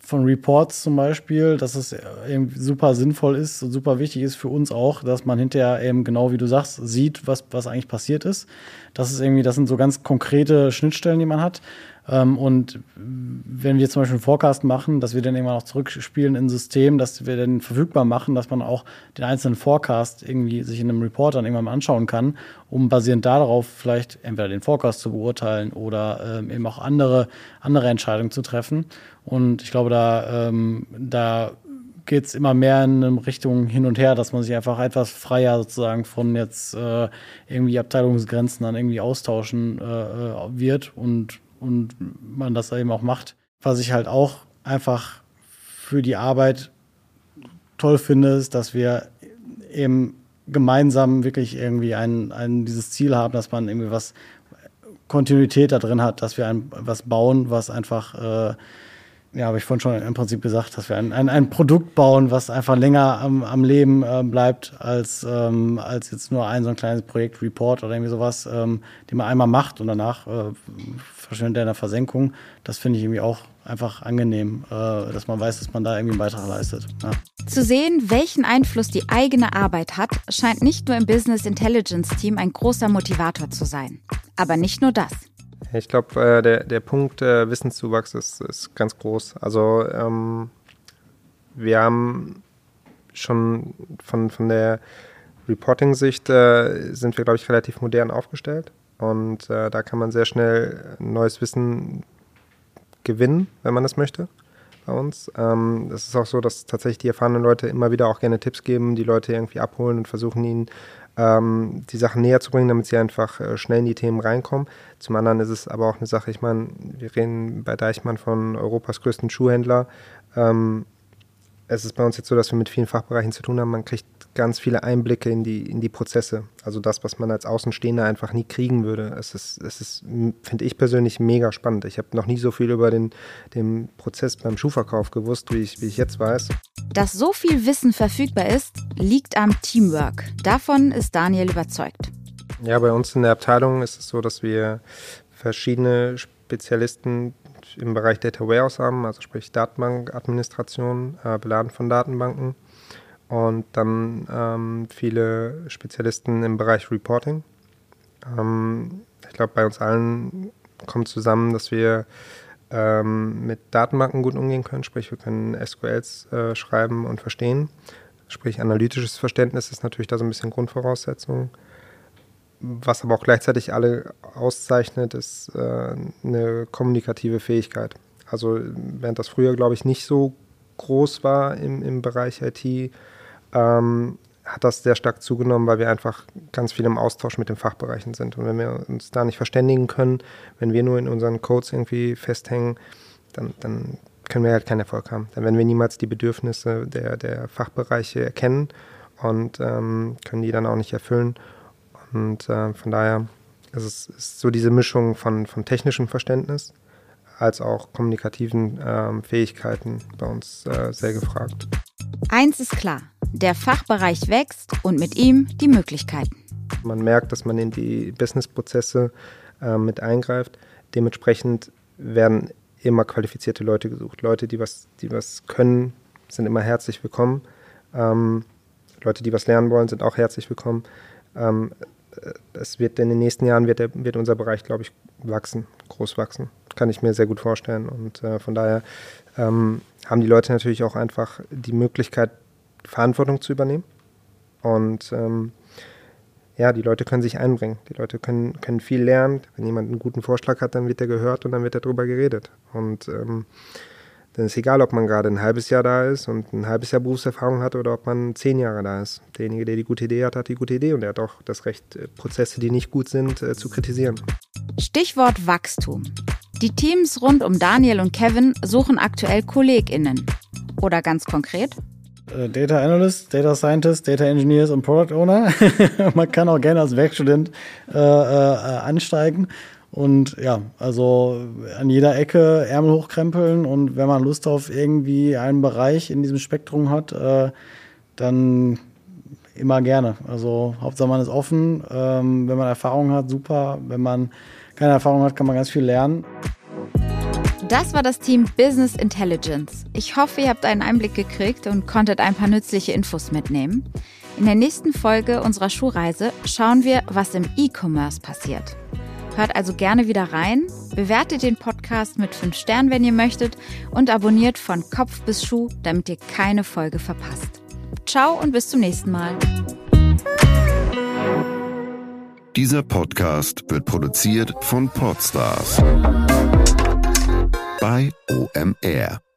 von 0.06 0.26
Reports 0.26 0.84
zum 0.84 0.98
Beispiel, 0.98 1.56
dass 1.56 1.76
es 1.76 1.96
eben 2.30 2.52
super 2.56 2.94
sinnvoll 2.94 3.38
ist 3.38 3.64
und 3.64 3.72
super 3.72 4.00
wichtig 4.00 4.22
ist 4.22 4.36
für 4.36 4.50
uns 4.50 4.70
auch, 4.70 5.02
dass 5.02 5.24
man 5.24 5.40
hinterher 5.40 5.82
eben 5.82 6.04
genau 6.04 6.32
wie 6.32 6.38
du 6.38 6.46
sagst, 6.46 6.80
sieht, 6.86 7.26
was, 7.26 7.46
was 7.52 7.68
eigentlich 7.68 7.88
passiert 7.88 8.26
ist. 8.26 8.48
Das 8.94 9.12
ist 9.12 9.22
irgendwie, 9.22 9.44
das 9.44 9.56
sind 9.56 9.68
so 9.68 9.78
ganz 9.78 10.04
konkrete 10.04 10.74
Schnittstellen, 10.74 11.20
die 11.20 11.26
man 11.26 11.42
hat. 11.42 11.62
Ähm, 12.08 12.38
und 12.38 12.80
wenn 12.96 13.78
wir 13.78 13.90
zum 13.90 14.02
Beispiel 14.02 14.16
einen 14.16 14.24
Forecast 14.24 14.64
machen, 14.64 15.00
dass 15.00 15.16
wir 15.16 15.22
dann 15.22 15.36
irgendwann 15.36 15.58
auch 15.58 15.64
zurückspielen 15.64 16.36
in 16.36 16.46
ein 16.46 16.50
System, 16.50 16.98
dass 16.98 17.26
wir 17.26 17.38
dann 17.38 17.62
verfügbar 17.62 18.04
machen, 18.04 18.36
dass 18.36 18.50
man 18.50 18.62
auch 18.62 18.84
den 19.18 19.26
einzelnen 19.26 19.56
Forecast 19.56 20.28
irgendwie 20.28 20.64
sich 20.64 20.80
in 20.80 20.90
einem 20.90 21.02
Report 21.02 21.36
dann 21.36 21.46
irgendwann 21.46 21.66
mal 21.66 21.72
anschauen 21.72 22.06
kann, 22.06 22.38
um 22.70 22.90
basierend 22.90 23.26
darauf 23.26 23.68
vielleicht 23.68 24.20
entweder 24.24 24.50
den 24.50 24.62
Forecast 24.62 25.00
zu 25.00 25.12
beurteilen 25.12 25.72
oder 25.72 26.40
ähm, 26.40 26.52
eben 26.52 26.66
auch 26.68 26.80
andere, 26.80 27.28
andere 27.62 27.88
Entscheidungen 27.90 28.32
zu 28.32 28.42
treffen. 28.42 28.86
Und 29.24 29.62
ich 29.62 29.72
glaube, 29.72 29.90
da, 29.90 30.48
ähm, 30.50 30.88
da 30.98 31.52
geht 32.06 32.26
es 32.26 32.36
immer 32.36 32.54
mehr 32.54 32.84
in 32.84 33.02
eine 33.02 33.26
Richtung 33.26 33.68
hin 33.68 33.86
und 33.86 33.98
her, 33.98 34.14
dass 34.14 34.34
man 34.34 34.44
sich 34.44 34.54
einfach 34.54 34.80
etwas 34.80 35.10
freier 35.10 35.58
sozusagen 35.60 36.04
von 36.04 36.36
jetzt 36.36 36.74
äh, 36.74 37.08
irgendwie 37.48 37.80
Abteilungsgrenzen 37.80 38.66
dann 38.66 38.76
irgendwie 38.76 39.00
austauschen 39.00 39.80
äh, 39.80 39.84
äh 39.84 40.36
wird 40.52 40.92
und 40.98 41.40
und 41.64 41.96
man 42.22 42.54
das 42.54 42.72
eben 42.72 42.92
auch 42.92 43.02
macht. 43.02 43.36
Was 43.62 43.80
ich 43.80 43.92
halt 43.92 44.08
auch 44.08 44.40
einfach 44.64 45.22
für 45.44 46.02
die 46.02 46.16
Arbeit 46.16 46.72
toll 47.78 47.98
finde, 47.98 48.30
ist, 48.30 48.56
dass 48.56 48.74
wir 48.74 49.08
eben 49.72 50.16
gemeinsam 50.48 51.24
wirklich 51.24 51.56
irgendwie 51.56 51.96
ein, 51.96 52.32
ein 52.32 52.66
dieses 52.66 52.92
Ziel 52.92 53.16
haben, 53.16 53.34
dass 53.34 53.52
man 53.52 53.68
irgendwie 53.68 53.92
was 53.92 54.14
Kontinuität 55.08 55.72
da 55.72 55.80
drin 55.80 56.02
hat, 56.02 56.22
dass 56.22 56.38
wir 56.38 56.48
ein, 56.48 56.72
was 56.72 57.04
bauen, 57.04 57.50
was 57.50 57.70
einfach 57.70 58.52
äh, 58.52 58.56
ja, 59.34 59.48
habe 59.48 59.58
ich 59.58 59.64
vorhin 59.64 59.80
schon 59.80 60.02
im 60.02 60.14
Prinzip 60.14 60.42
gesagt, 60.42 60.78
dass 60.78 60.90
wir 60.90 60.98
ein, 60.98 61.12
ein, 61.12 61.28
ein 61.28 61.50
Produkt 61.50 61.96
bauen, 61.96 62.30
was 62.30 62.50
einfach 62.50 62.76
länger 62.76 63.20
am, 63.20 63.44
am 63.44 63.64
Leben 63.64 64.04
äh, 64.04 64.22
bleibt, 64.24 64.74
als, 64.78 65.26
ähm, 65.28 65.80
als 65.80 66.12
jetzt 66.12 66.32
nur 66.32 66.48
ein 66.48 66.64
so 66.64 66.70
ein 66.70 66.76
kleines 66.76 67.02
Projekt 67.02 67.42
Report 67.42 67.84
oder 67.84 67.94
irgendwie 67.94 68.12
sowas, 68.12 68.48
ähm, 68.52 68.82
den 69.10 69.18
man 69.18 69.28
einmal 69.28 69.48
macht 69.48 69.82
und 69.82 69.88
danach 69.88 70.28
äh, 70.28 70.52
verschwindet 71.26 71.58
er 71.58 71.64
in 71.64 71.68
der 71.68 71.76
Versenkung. 71.76 72.34
Das 72.64 72.78
finde 72.78 73.00
ich 73.00 73.06
irgendwie 73.06 73.20
auch 73.20 73.40
einfach 73.66 74.02
angenehm, 74.02 74.66
äh, 74.70 74.72
dass 74.72 75.28
man 75.28 75.40
weiß, 75.40 75.60
dass 75.60 75.74
man 75.74 75.84
da 75.84 75.98
irgendwie 75.98 76.14
einen 76.14 76.20
Beitrag 76.20 76.48
leistet. 76.48 76.86
Ja. 77.02 77.12
Zu 77.48 77.64
sehen, 77.64 78.10
welchen 78.10 78.46
Einfluss 78.46 78.88
die 78.90 79.10
eigene 79.10 79.54
Arbeit 79.54 79.98
hat, 79.98 80.12
scheint 80.30 80.62
nicht 80.62 80.88
nur 80.88 80.98
im 80.98 81.06
Business 81.06 81.46
Intelligence 81.46 82.10
Team 82.20 82.38
ein 82.38 82.52
großer 82.52 82.90
Motivator 82.90 83.50
zu 83.50 83.66
sein. 83.66 84.00
Aber 84.36 84.58
nicht 84.58 84.82
nur 84.82 84.92
das. 84.92 85.12
Ich 85.74 85.88
glaube, 85.88 86.22
äh, 86.22 86.42
der, 86.42 86.64
der 86.64 86.80
Punkt 86.80 87.22
äh, 87.22 87.50
Wissenszuwachs 87.50 88.14
ist, 88.14 88.42
ist 88.42 88.76
ganz 88.76 88.98
groß. 88.98 89.38
Also 89.38 89.88
ähm, 89.90 90.50
wir 91.56 91.80
haben 91.80 92.44
schon 93.14 93.74
von, 94.04 94.30
von 94.30 94.50
der 94.50 94.80
Reporting-Sicht 95.48 96.30
äh, 96.30 96.94
sind 96.94 97.18
wir, 97.18 97.26
glaube 97.26 97.38
ich, 97.38 97.50
relativ 97.50 97.82
modern 97.82 98.12
aufgestellt. 98.12 98.72
Und 99.04 99.50
äh, 99.50 99.70
da 99.70 99.84
kann 99.84 100.00
man 100.00 100.12
sehr 100.12 100.26
schnell 100.26 100.96
neues 101.00 101.42
Wissen 101.42 102.04
gewinnen, 103.04 103.48
wenn 103.64 103.74
man 103.74 103.84
das 103.84 103.98
möchte 103.98 104.30
bei 104.86 104.94
uns. 104.94 105.32
Ähm, 105.38 105.92
es 105.94 106.08
ist 106.08 106.16
auch 106.16 106.26
so, 106.26 106.40
dass 106.40 106.66
tatsächlich 106.66 107.00
die 107.00 107.08
erfahrenen 107.10 107.44
Leute 107.44 107.68
immer 107.68 107.92
wieder 107.92 108.08
auch 108.08 108.20
gerne 108.20 108.40
Tipps 108.40 108.64
geben, 108.64 108.96
die 108.96 109.04
Leute 109.04 109.34
irgendwie 109.34 109.60
abholen 109.60 109.98
und 109.98 110.08
versuchen 110.08 110.44
ihnen 110.46 110.66
ähm, 111.18 111.84
die 111.90 111.98
Sachen 111.98 112.22
näher 112.22 112.40
zu 112.40 112.50
bringen, 112.50 112.70
damit 112.70 112.86
sie 112.86 112.98
einfach 112.98 113.40
äh, 113.40 113.58
schnell 113.58 113.80
in 113.80 113.86
die 113.86 113.96
Themen 113.96 114.20
reinkommen. 114.20 114.68
Zum 115.00 115.16
anderen 115.16 115.42
ist 115.42 115.50
es 115.50 115.68
aber 115.68 115.90
auch 115.90 115.98
eine 115.98 116.08
Sache, 116.08 116.32
ich 116.32 116.42
meine, 116.42 116.70
wir 116.80 117.16
reden 117.16 117.64
bei 117.64 117.76
Deichmann 117.76 118.18
von 118.18 118.56
Europas 118.56 119.02
größten 119.02 119.30
Schuhhändler. 119.30 119.88
Ähm, 120.36 120.86
es 121.68 121.86
ist 121.86 121.94
bei 121.94 122.06
uns 122.06 122.18
jetzt 122.18 122.28
so, 122.28 122.36
dass 122.36 122.52
wir 122.52 122.58
mit 122.58 122.70
vielen 122.70 122.88
Fachbereichen 122.88 123.32
zu 123.32 123.42
tun 123.42 123.60
haben. 123.60 123.70
Man 123.70 123.86
kriegt 123.86 124.06
ganz 124.34 124.60
viele 124.60 124.84
Einblicke 124.84 125.30
in 125.30 125.44
die, 125.44 125.70
in 125.70 125.82
die 125.82 125.90
Prozesse. 125.90 126.46
Also 126.64 126.80
das, 126.80 127.04
was 127.04 127.20
man 127.20 127.32
als 127.32 127.46
Außenstehender 127.46 128.04
einfach 128.04 128.34
nie 128.34 128.44
kriegen 128.44 128.84
würde. 128.84 129.16
Es 129.20 129.36
ist, 129.36 129.62
es 129.62 129.82
ist 129.82 130.04
finde 130.42 130.66
ich 130.66 130.78
persönlich, 130.78 131.20
mega 131.20 131.52
spannend. 131.52 131.86
Ich 131.86 131.98
habe 131.98 132.10
noch 132.14 132.26
nie 132.26 132.38
so 132.38 132.52
viel 132.52 132.72
über 132.72 132.92
den, 132.92 133.12
den 133.54 133.90
Prozess 133.98 134.36
beim 134.38 134.58
Schuhverkauf 134.58 135.12
gewusst, 135.12 135.54
wie 135.54 135.62
ich, 135.62 135.82
wie 135.82 135.88
ich 135.88 135.98
jetzt 135.98 136.20
weiß. 136.20 136.50
Dass 136.94 137.12
so 137.12 137.34
viel 137.34 137.66
Wissen 137.66 137.94
verfügbar 137.94 138.50
ist, 138.50 138.76
liegt 138.98 139.38
am 139.38 139.60
Teamwork. 139.62 140.24
Davon 140.44 140.92
ist 140.92 141.16
Daniel 141.16 141.50
überzeugt. 141.50 142.12
Ja, 142.64 142.80
bei 142.80 142.92
uns 142.92 143.16
in 143.16 143.24
der 143.24 143.32
Abteilung 143.32 143.82
ist 143.82 144.00
es 144.00 144.08
so, 144.08 144.22
dass 144.22 144.42
wir 144.42 144.82
verschiedene 145.32 146.18
Spezialisten 146.18 147.34
im 147.78 147.94
Bereich 147.94 148.20
Data 148.20 148.48
Warehouse 148.48 148.80
haben, 148.80 149.06
also 149.06 149.22
sprich 149.22 149.52
Datenbankadministration, 149.52 151.18
äh, 151.24 151.38
Beladen 151.40 151.72
von 151.72 151.90
Datenbanken 151.90 152.56
und 153.34 153.66
dann 153.72 154.28
ähm, 154.32 154.88
viele 154.94 155.68
Spezialisten 155.68 156.44
im 156.44 156.58
Bereich 156.58 156.92
Reporting. 156.92 157.44
Ähm, 158.38 159.02
ich 159.28 159.34
glaube, 159.34 159.54
bei 159.56 159.66
uns 159.66 159.82
allen 159.82 160.52
kommt 160.86 161.08
zusammen, 161.08 161.52
dass 161.52 161.72
wir 161.72 162.06
ähm, 162.70 163.48
mit 163.48 163.60
Datenbanken 163.72 164.22
gut 164.22 164.36
umgehen 164.36 164.64
können, 164.64 164.84
sprich 164.84 165.10
wir 165.10 165.18
können 165.18 165.58
SQLs 165.66 166.32
äh, 166.32 166.54
schreiben 166.54 167.08
und 167.08 167.22
verstehen. 167.22 167.70
Sprich 168.28 168.62
analytisches 168.62 169.18
Verständnis 169.18 169.72
ist 169.72 169.82
natürlich 169.82 170.08
da 170.08 170.20
so 170.20 170.24
ein 170.24 170.30
bisschen 170.30 170.52
Grundvoraussetzung. 170.52 171.50
Was 172.60 173.04
aber 173.04 173.16
auch 173.16 173.24
gleichzeitig 173.24 173.74
alle 173.74 174.14
auszeichnet, 174.36 175.16
ist 175.16 175.50
äh, 175.56 175.96
eine 176.24 176.68
kommunikative 176.70 177.40
Fähigkeit. 177.40 177.96
Also 178.30 178.60
während 178.62 179.18
das 179.18 179.28
früher, 179.28 179.56
glaube 179.56 179.74
ich, 179.74 179.86
nicht 179.86 180.06
so 180.06 180.34
groß 180.78 181.24
war 181.24 181.58
im, 181.58 181.82
im 181.82 182.04
Bereich 182.04 182.44
IT, 182.44 182.92
ähm, 183.54 184.18
hat 184.46 184.64
das 184.64 184.84
sehr 184.84 184.96
stark 184.96 185.22
zugenommen, 185.22 185.68
weil 185.68 185.80
wir 185.80 185.90
einfach 185.90 186.26
ganz 186.52 186.74
viel 186.74 186.86
im 186.86 186.98
Austausch 186.98 187.38
mit 187.38 187.50
den 187.50 187.56
Fachbereichen 187.56 188.14
sind. 188.14 188.38
Und 188.38 188.46
wenn 188.46 188.58
wir 188.58 188.86
uns 188.88 189.12
da 189.12 189.24
nicht 189.24 189.38
verständigen 189.38 189.88
können, 189.88 190.20
wenn 190.60 190.74
wir 190.74 190.84
nur 190.84 191.00
in 191.00 191.08
unseren 191.08 191.42
Codes 191.42 191.72
irgendwie 191.72 192.16
festhängen, 192.16 192.78
dann, 193.32 193.54
dann 193.62 193.98
können 194.30 194.46
wir 194.46 194.52
halt 194.52 194.66
keinen 194.66 194.82
Erfolg 194.82 195.12
haben. 195.12 195.30
Dann 195.36 195.44
werden 195.44 195.58
wir 195.58 195.66
niemals 195.66 195.98
die 195.98 196.08
Bedürfnisse 196.08 196.88
der, 196.88 197.18
der 197.18 197.48
Fachbereiche 197.48 198.24
erkennen 198.24 198.70
und 199.22 199.60
ähm, 199.60 200.18
können 200.26 200.42
die 200.42 200.52
dann 200.52 200.66
auch 200.66 200.76
nicht 200.76 200.94
erfüllen. 200.94 201.36
Und 202.12 202.50
äh, 202.50 202.74
von 202.74 202.92
daher 202.92 203.28
ist 203.72 203.84
es 203.84 204.10
ist 204.10 204.40
so 204.40 204.50
diese 204.50 204.70
Mischung 204.72 205.16
von, 205.16 205.48
von 205.48 205.66
technischem 205.66 206.08
Verständnis 206.08 206.74
als 207.40 207.62
auch 207.62 207.92
kommunikativen 207.94 208.80
ähm, 208.86 209.24
Fähigkeiten 209.24 210.00
bei 210.18 210.28
uns 210.28 210.66
äh, 210.66 210.94
sehr 210.94 211.14
gefragt. 211.14 211.68
Eins 212.30 212.60
ist 212.60 212.72
klar, 212.72 213.02
der 213.34 213.56
Fachbereich 213.56 214.30
wächst 214.30 214.72
und 214.84 215.00
mit 215.00 215.16
ihm 215.18 215.48
die 215.58 215.68
Möglichkeiten. 215.68 216.38
Man 216.84 217.00
merkt, 217.00 217.32
dass 217.32 217.46
man 217.46 217.58
in 217.58 217.72
die 217.72 218.12
Businessprozesse 218.12 219.12
äh, 219.62 219.78
mit 219.78 220.02
eingreift. 220.02 220.58
Dementsprechend 220.96 221.72
werden 221.98 222.52
immer 222.82 223.06
qualifizierte 223.06 223.64
Leute 223.64 223.90
gesucht. 223.90 224.22
Leute, 224.22 224.48
die 224.48 224.60
was, 224.60 224.88
die 225.02 225.12
was 225.12 225.44
können, 225.48 225.94
sind 226.30 226.46
immer 226.46 226.62
herzlich 226.62 227.04
willkommen. 227.04 227.42
Ähm, 227.94 228.46
Leute, 229.02 229.24
die 229.24 229.34
was 229.34 229.48
lernen 229.48 229.70
wollen, 229.70 229.88
sind 229.88 230.04
auch 230.04 230.18
herzlich 230.18 230.50
willkommen. 230.50 230.84
Ähm, 231.36 231.72
es 232.54 232.80
wird 232.80 233.00
in 233.00 233.10
den 233.10 233.20
nächsten 233.20 233.46
Jahren 233.46 233.66
wird, 233.66 233.80
der, 233.80 233.90
wird 233.94 234.16
unser 234.16 234.36
Bereich, 234.36 234.64
glaube 234.64 234.84
ich, 234.84 234.92
wachsen, 235.24 235.66
groß 235.90 236.18
wachsen. 236.18 236.50
Kann 236.76 236.90
ich 236.90 237.02
mir 237.02 237.14
sehr 237.14 237.26
gut 237.26 237.40
vorstellen. 237.40 237.90
Und 237.90 238.24
äh, 238.24 238.40
von 238.40 238.54
daher 238.54 238.84
ähm, 239.38 239.82
haben 240.06 240.22
die 240.22 240.28
Leute 240.28 240.52
natürlich 240.52 240.84
auch 240.84 240.96
einfach 240.96 241.40
die 241.50 241.74
Möglichkeit, 241.74 242.32
Verantwortung 242.86 243.42
zu 243.42 243.54
übernehmen. 243.54 243.84
Und 244.62 245.12
ähm, 245.12 245.52
ja, 246.58 246.72
die 246.72 246.82
Leute 246.82 247.04
können 247.04 247.22
sich 247.22 247.40
einbringen. 247.40 247.78
Die 247.90 247.94
Leute 247.94 248.20
können, 248.20 248.60
können 248.62 248.80
viel 248.80 249.04
lernen. 249.04 249.42
Wenn 249.56 249.66
jemand 249.66 249.90
einen 249.90 250.00
guten 250.00 250.22
Vorschlag 250.22 250.62
hat, 250.62 250.76
dann 250.76 250.88
wird 250.88 251.02
er 251.02 251.08
gehört 251.08 251.46
und 251.46 251.52
dann 251.52 251.64
wird 251.64 251.76
darüber 251.76 252.06
geredet. 252.06 252.52
Und 252.74 253.08
ähm, 253.08 253.46
dann 254.34 254.48
ist 254.48 254.58
egal, 254.58 254.82
ob 254.82 254.94
man 254.94 255.06
gerade 255.06 255.30
ein 255.30 255.42
halbes 255.42 255.70
Jahr 255.70 255.84
da 255.84 256.10
ist 256.10 256.28
und 256.28 256.54
ein 256.54 256.66
halbes 256.66 256.92
Jahr 256.92 257.02
Berufserfahrung 257.02 257.62
hat 257.62 257.76
oder 257.76 257.94
ob 257.94 258.06
man 258.06 258.36
zehn 258.36 258.60
Jahre 258.60 258.82
da 258.82 259.02
ist. 259.02 259.22
Derjenige, 259.38 259.66
der 259.66 259.76
die 259.76 259.84
gute 259.84 260.06
Idee 260.06 260.26
hat, 260.26 260.36
hat 260.36 260.48
die 260.48 260.56
gute 260.56 260.74
Idee 260.76 260.94
und 260.94 261.04
er 261.04 261.10
hat 261.10 261.20
auch 261.20 261.42
das 261.44 261.66
Recht, 261.66 261.96
äh, 261.96 262.08
Prozesse, 262.08 262.60
die 262.60 262.72
nicht 262.72 262.92
gut 262.92 263.10
sind, 263.10 263.42
äh, 263.42 263.54
zu 263.56 263.70
kritisieren. 263.70 264.16
Stichwort 264.80 265.46
Wachstum. 265.46 266.04
Die 266.62 266.76
Teams 266.76 267.22
rund 267.22 267.44
um 267.44 267.60
Daniel 267.60 268.00
und 268.00 268.14
Kevin 268.14 268.54
suchen 268.64 268.98
aktuell 268.98 269.44
KollegInnen. 269.44 270.26
Oder 270.82 271.02
ganz 271.02 271.26
konkret? 271.26 271.76
Äh, 272.32 272.50
Data 272.50 272.80
Analyst, 272.80 273.34
Data 273.34 273.56
Scientist, 273.56 274.08
Data 274.08 274.26
Engineers 274.26 274.70
und 274.70 274.82
Product 274.82 275.14
Owner. 275.14 275.52
Man 276.16 276.32
kann 276.32 276.50
auch 276.50 276.60
gerne 276.60 276.82
als 276.82 276.96
Werkstudent 276.96 277.52
äh, 277.94 277.98
äh, 277.98 278.00
ansteigen. 278.00 279.48
Und 279.92 280.38
ja, 280.42 280.62
also 280.80 281.42
an 281.80 281.90
jeder 281.90 282.18
Ecke 282.18 282.66
Ärmel 282.68 282.94
hochkrempeln 282.94 283.64
und 283.64 283.96
wenn 283.96 284.08
man 284.08 284.24
Lust 284.24 284.48
auf 284.48 284.76
irgendwie 284.76 285.38
einen 285.38 285.62
Bereich 285.62 286.10
in 286.10 286.24
diesem 286.24 286.40
Spektrum 286.40 286.90
hat, 286.90 287.12
äh, 287.12 287.52
dann 288.16 288.80
immer 289.54 289.84
gerne. 289.84 290.16
Also 290.28 290.76
Hauptsache 290.82 291.08
man 291.08 291.22
ist 291.22 291.28
offen. 291.28 291.84
Ähm, 291.92 292.48
wenn 292.48 292.58
man 292.58 292.68
Erfahrung 292.68 293.12
hat, 293.12 293.30
super. 293.30 293.78
Wenn 293.88 294.02
man 294.02 294.32
keine 294.76 294.94
Erfahrung 294.94 295.22
hat, 295.22 295.36
kann 295.36 295.46
man 295.46 295.56
ganz 295.56 295.70
viel 295.70 295.84
lernen. 295.84 296.26
Das 297.70 297.94
war 297.94 298.04
das 298.04 298.20
Team 298.20 298.46
Business 298.58 298.96
Intelligence. 298.96 299.86
Ich 299.94 300.18
hoffe, 300.18 300.42
ihr 300.42 300.50
habt 300.50 300.66
einen 300.66 300.82
Einblick 300.82 301.14
gekriegt 301.16 301.66
und 301.66 301.88
konntet 301.88 302.20
ein 302.20 302.36
paar 302.36 302.48
nützliche 302.48 302.92
Infos 302.92 303.32
mitnehmen. 303.32 303.86
In 304.38 304.46
der 304.46 304.56
nächsten 304.56 304.94
Folge 304.94 305.42
unserer 305.42 305.70
Schuhreise 305.70 306.34
schauen 306.46 306.84
wir, 306.84 307.04
was 307.08 307.36
im 307.36 307.46
E-Commerce 307.56 308.20
passiert. 308.20 308.76
Hört 309.36 309.56
also 309.56 309.74
gerne 309.74 310.08
wieder 310.08 310.34
rein, 310.34 310.68
bewertet 310.96 311.42
den 311.42 311.56
Podcast 311.56 312.20
mit 312.20 312.36
5 312.36 312.56
Sternen, 312.56 312.92
wenn 312.92 313.04
ihr 313.04 313.12
möchtet 313.12 313.58
und 313.92 314.10
abonniert 314.10 314.58
von 314.58 314.84
Kopf 314.90 315.22
bis 315.22 315.44
Schuh, 315.44 315.70
damit 315.82 316.10
ihr 316.10 316.18
keine 316.18 316.64
Folge 316.64 317.00
verpasst. 317.00 317.62
Ciao 318.06 318.40
und 318.40 318.52
bis 318.52 318.70
zum 318.70 318.82
nächsten 318.82 319.12
Mal. 319.12 319.36
Dieser 322.56 322.84
Podcast 322.84 323.64
wird 323.70 323.86
produziert 323.86 324.54
von 324.62 324.90
Podstars 324.90 325.82
bei 327.84 328.14
OMR. 328.30 329.33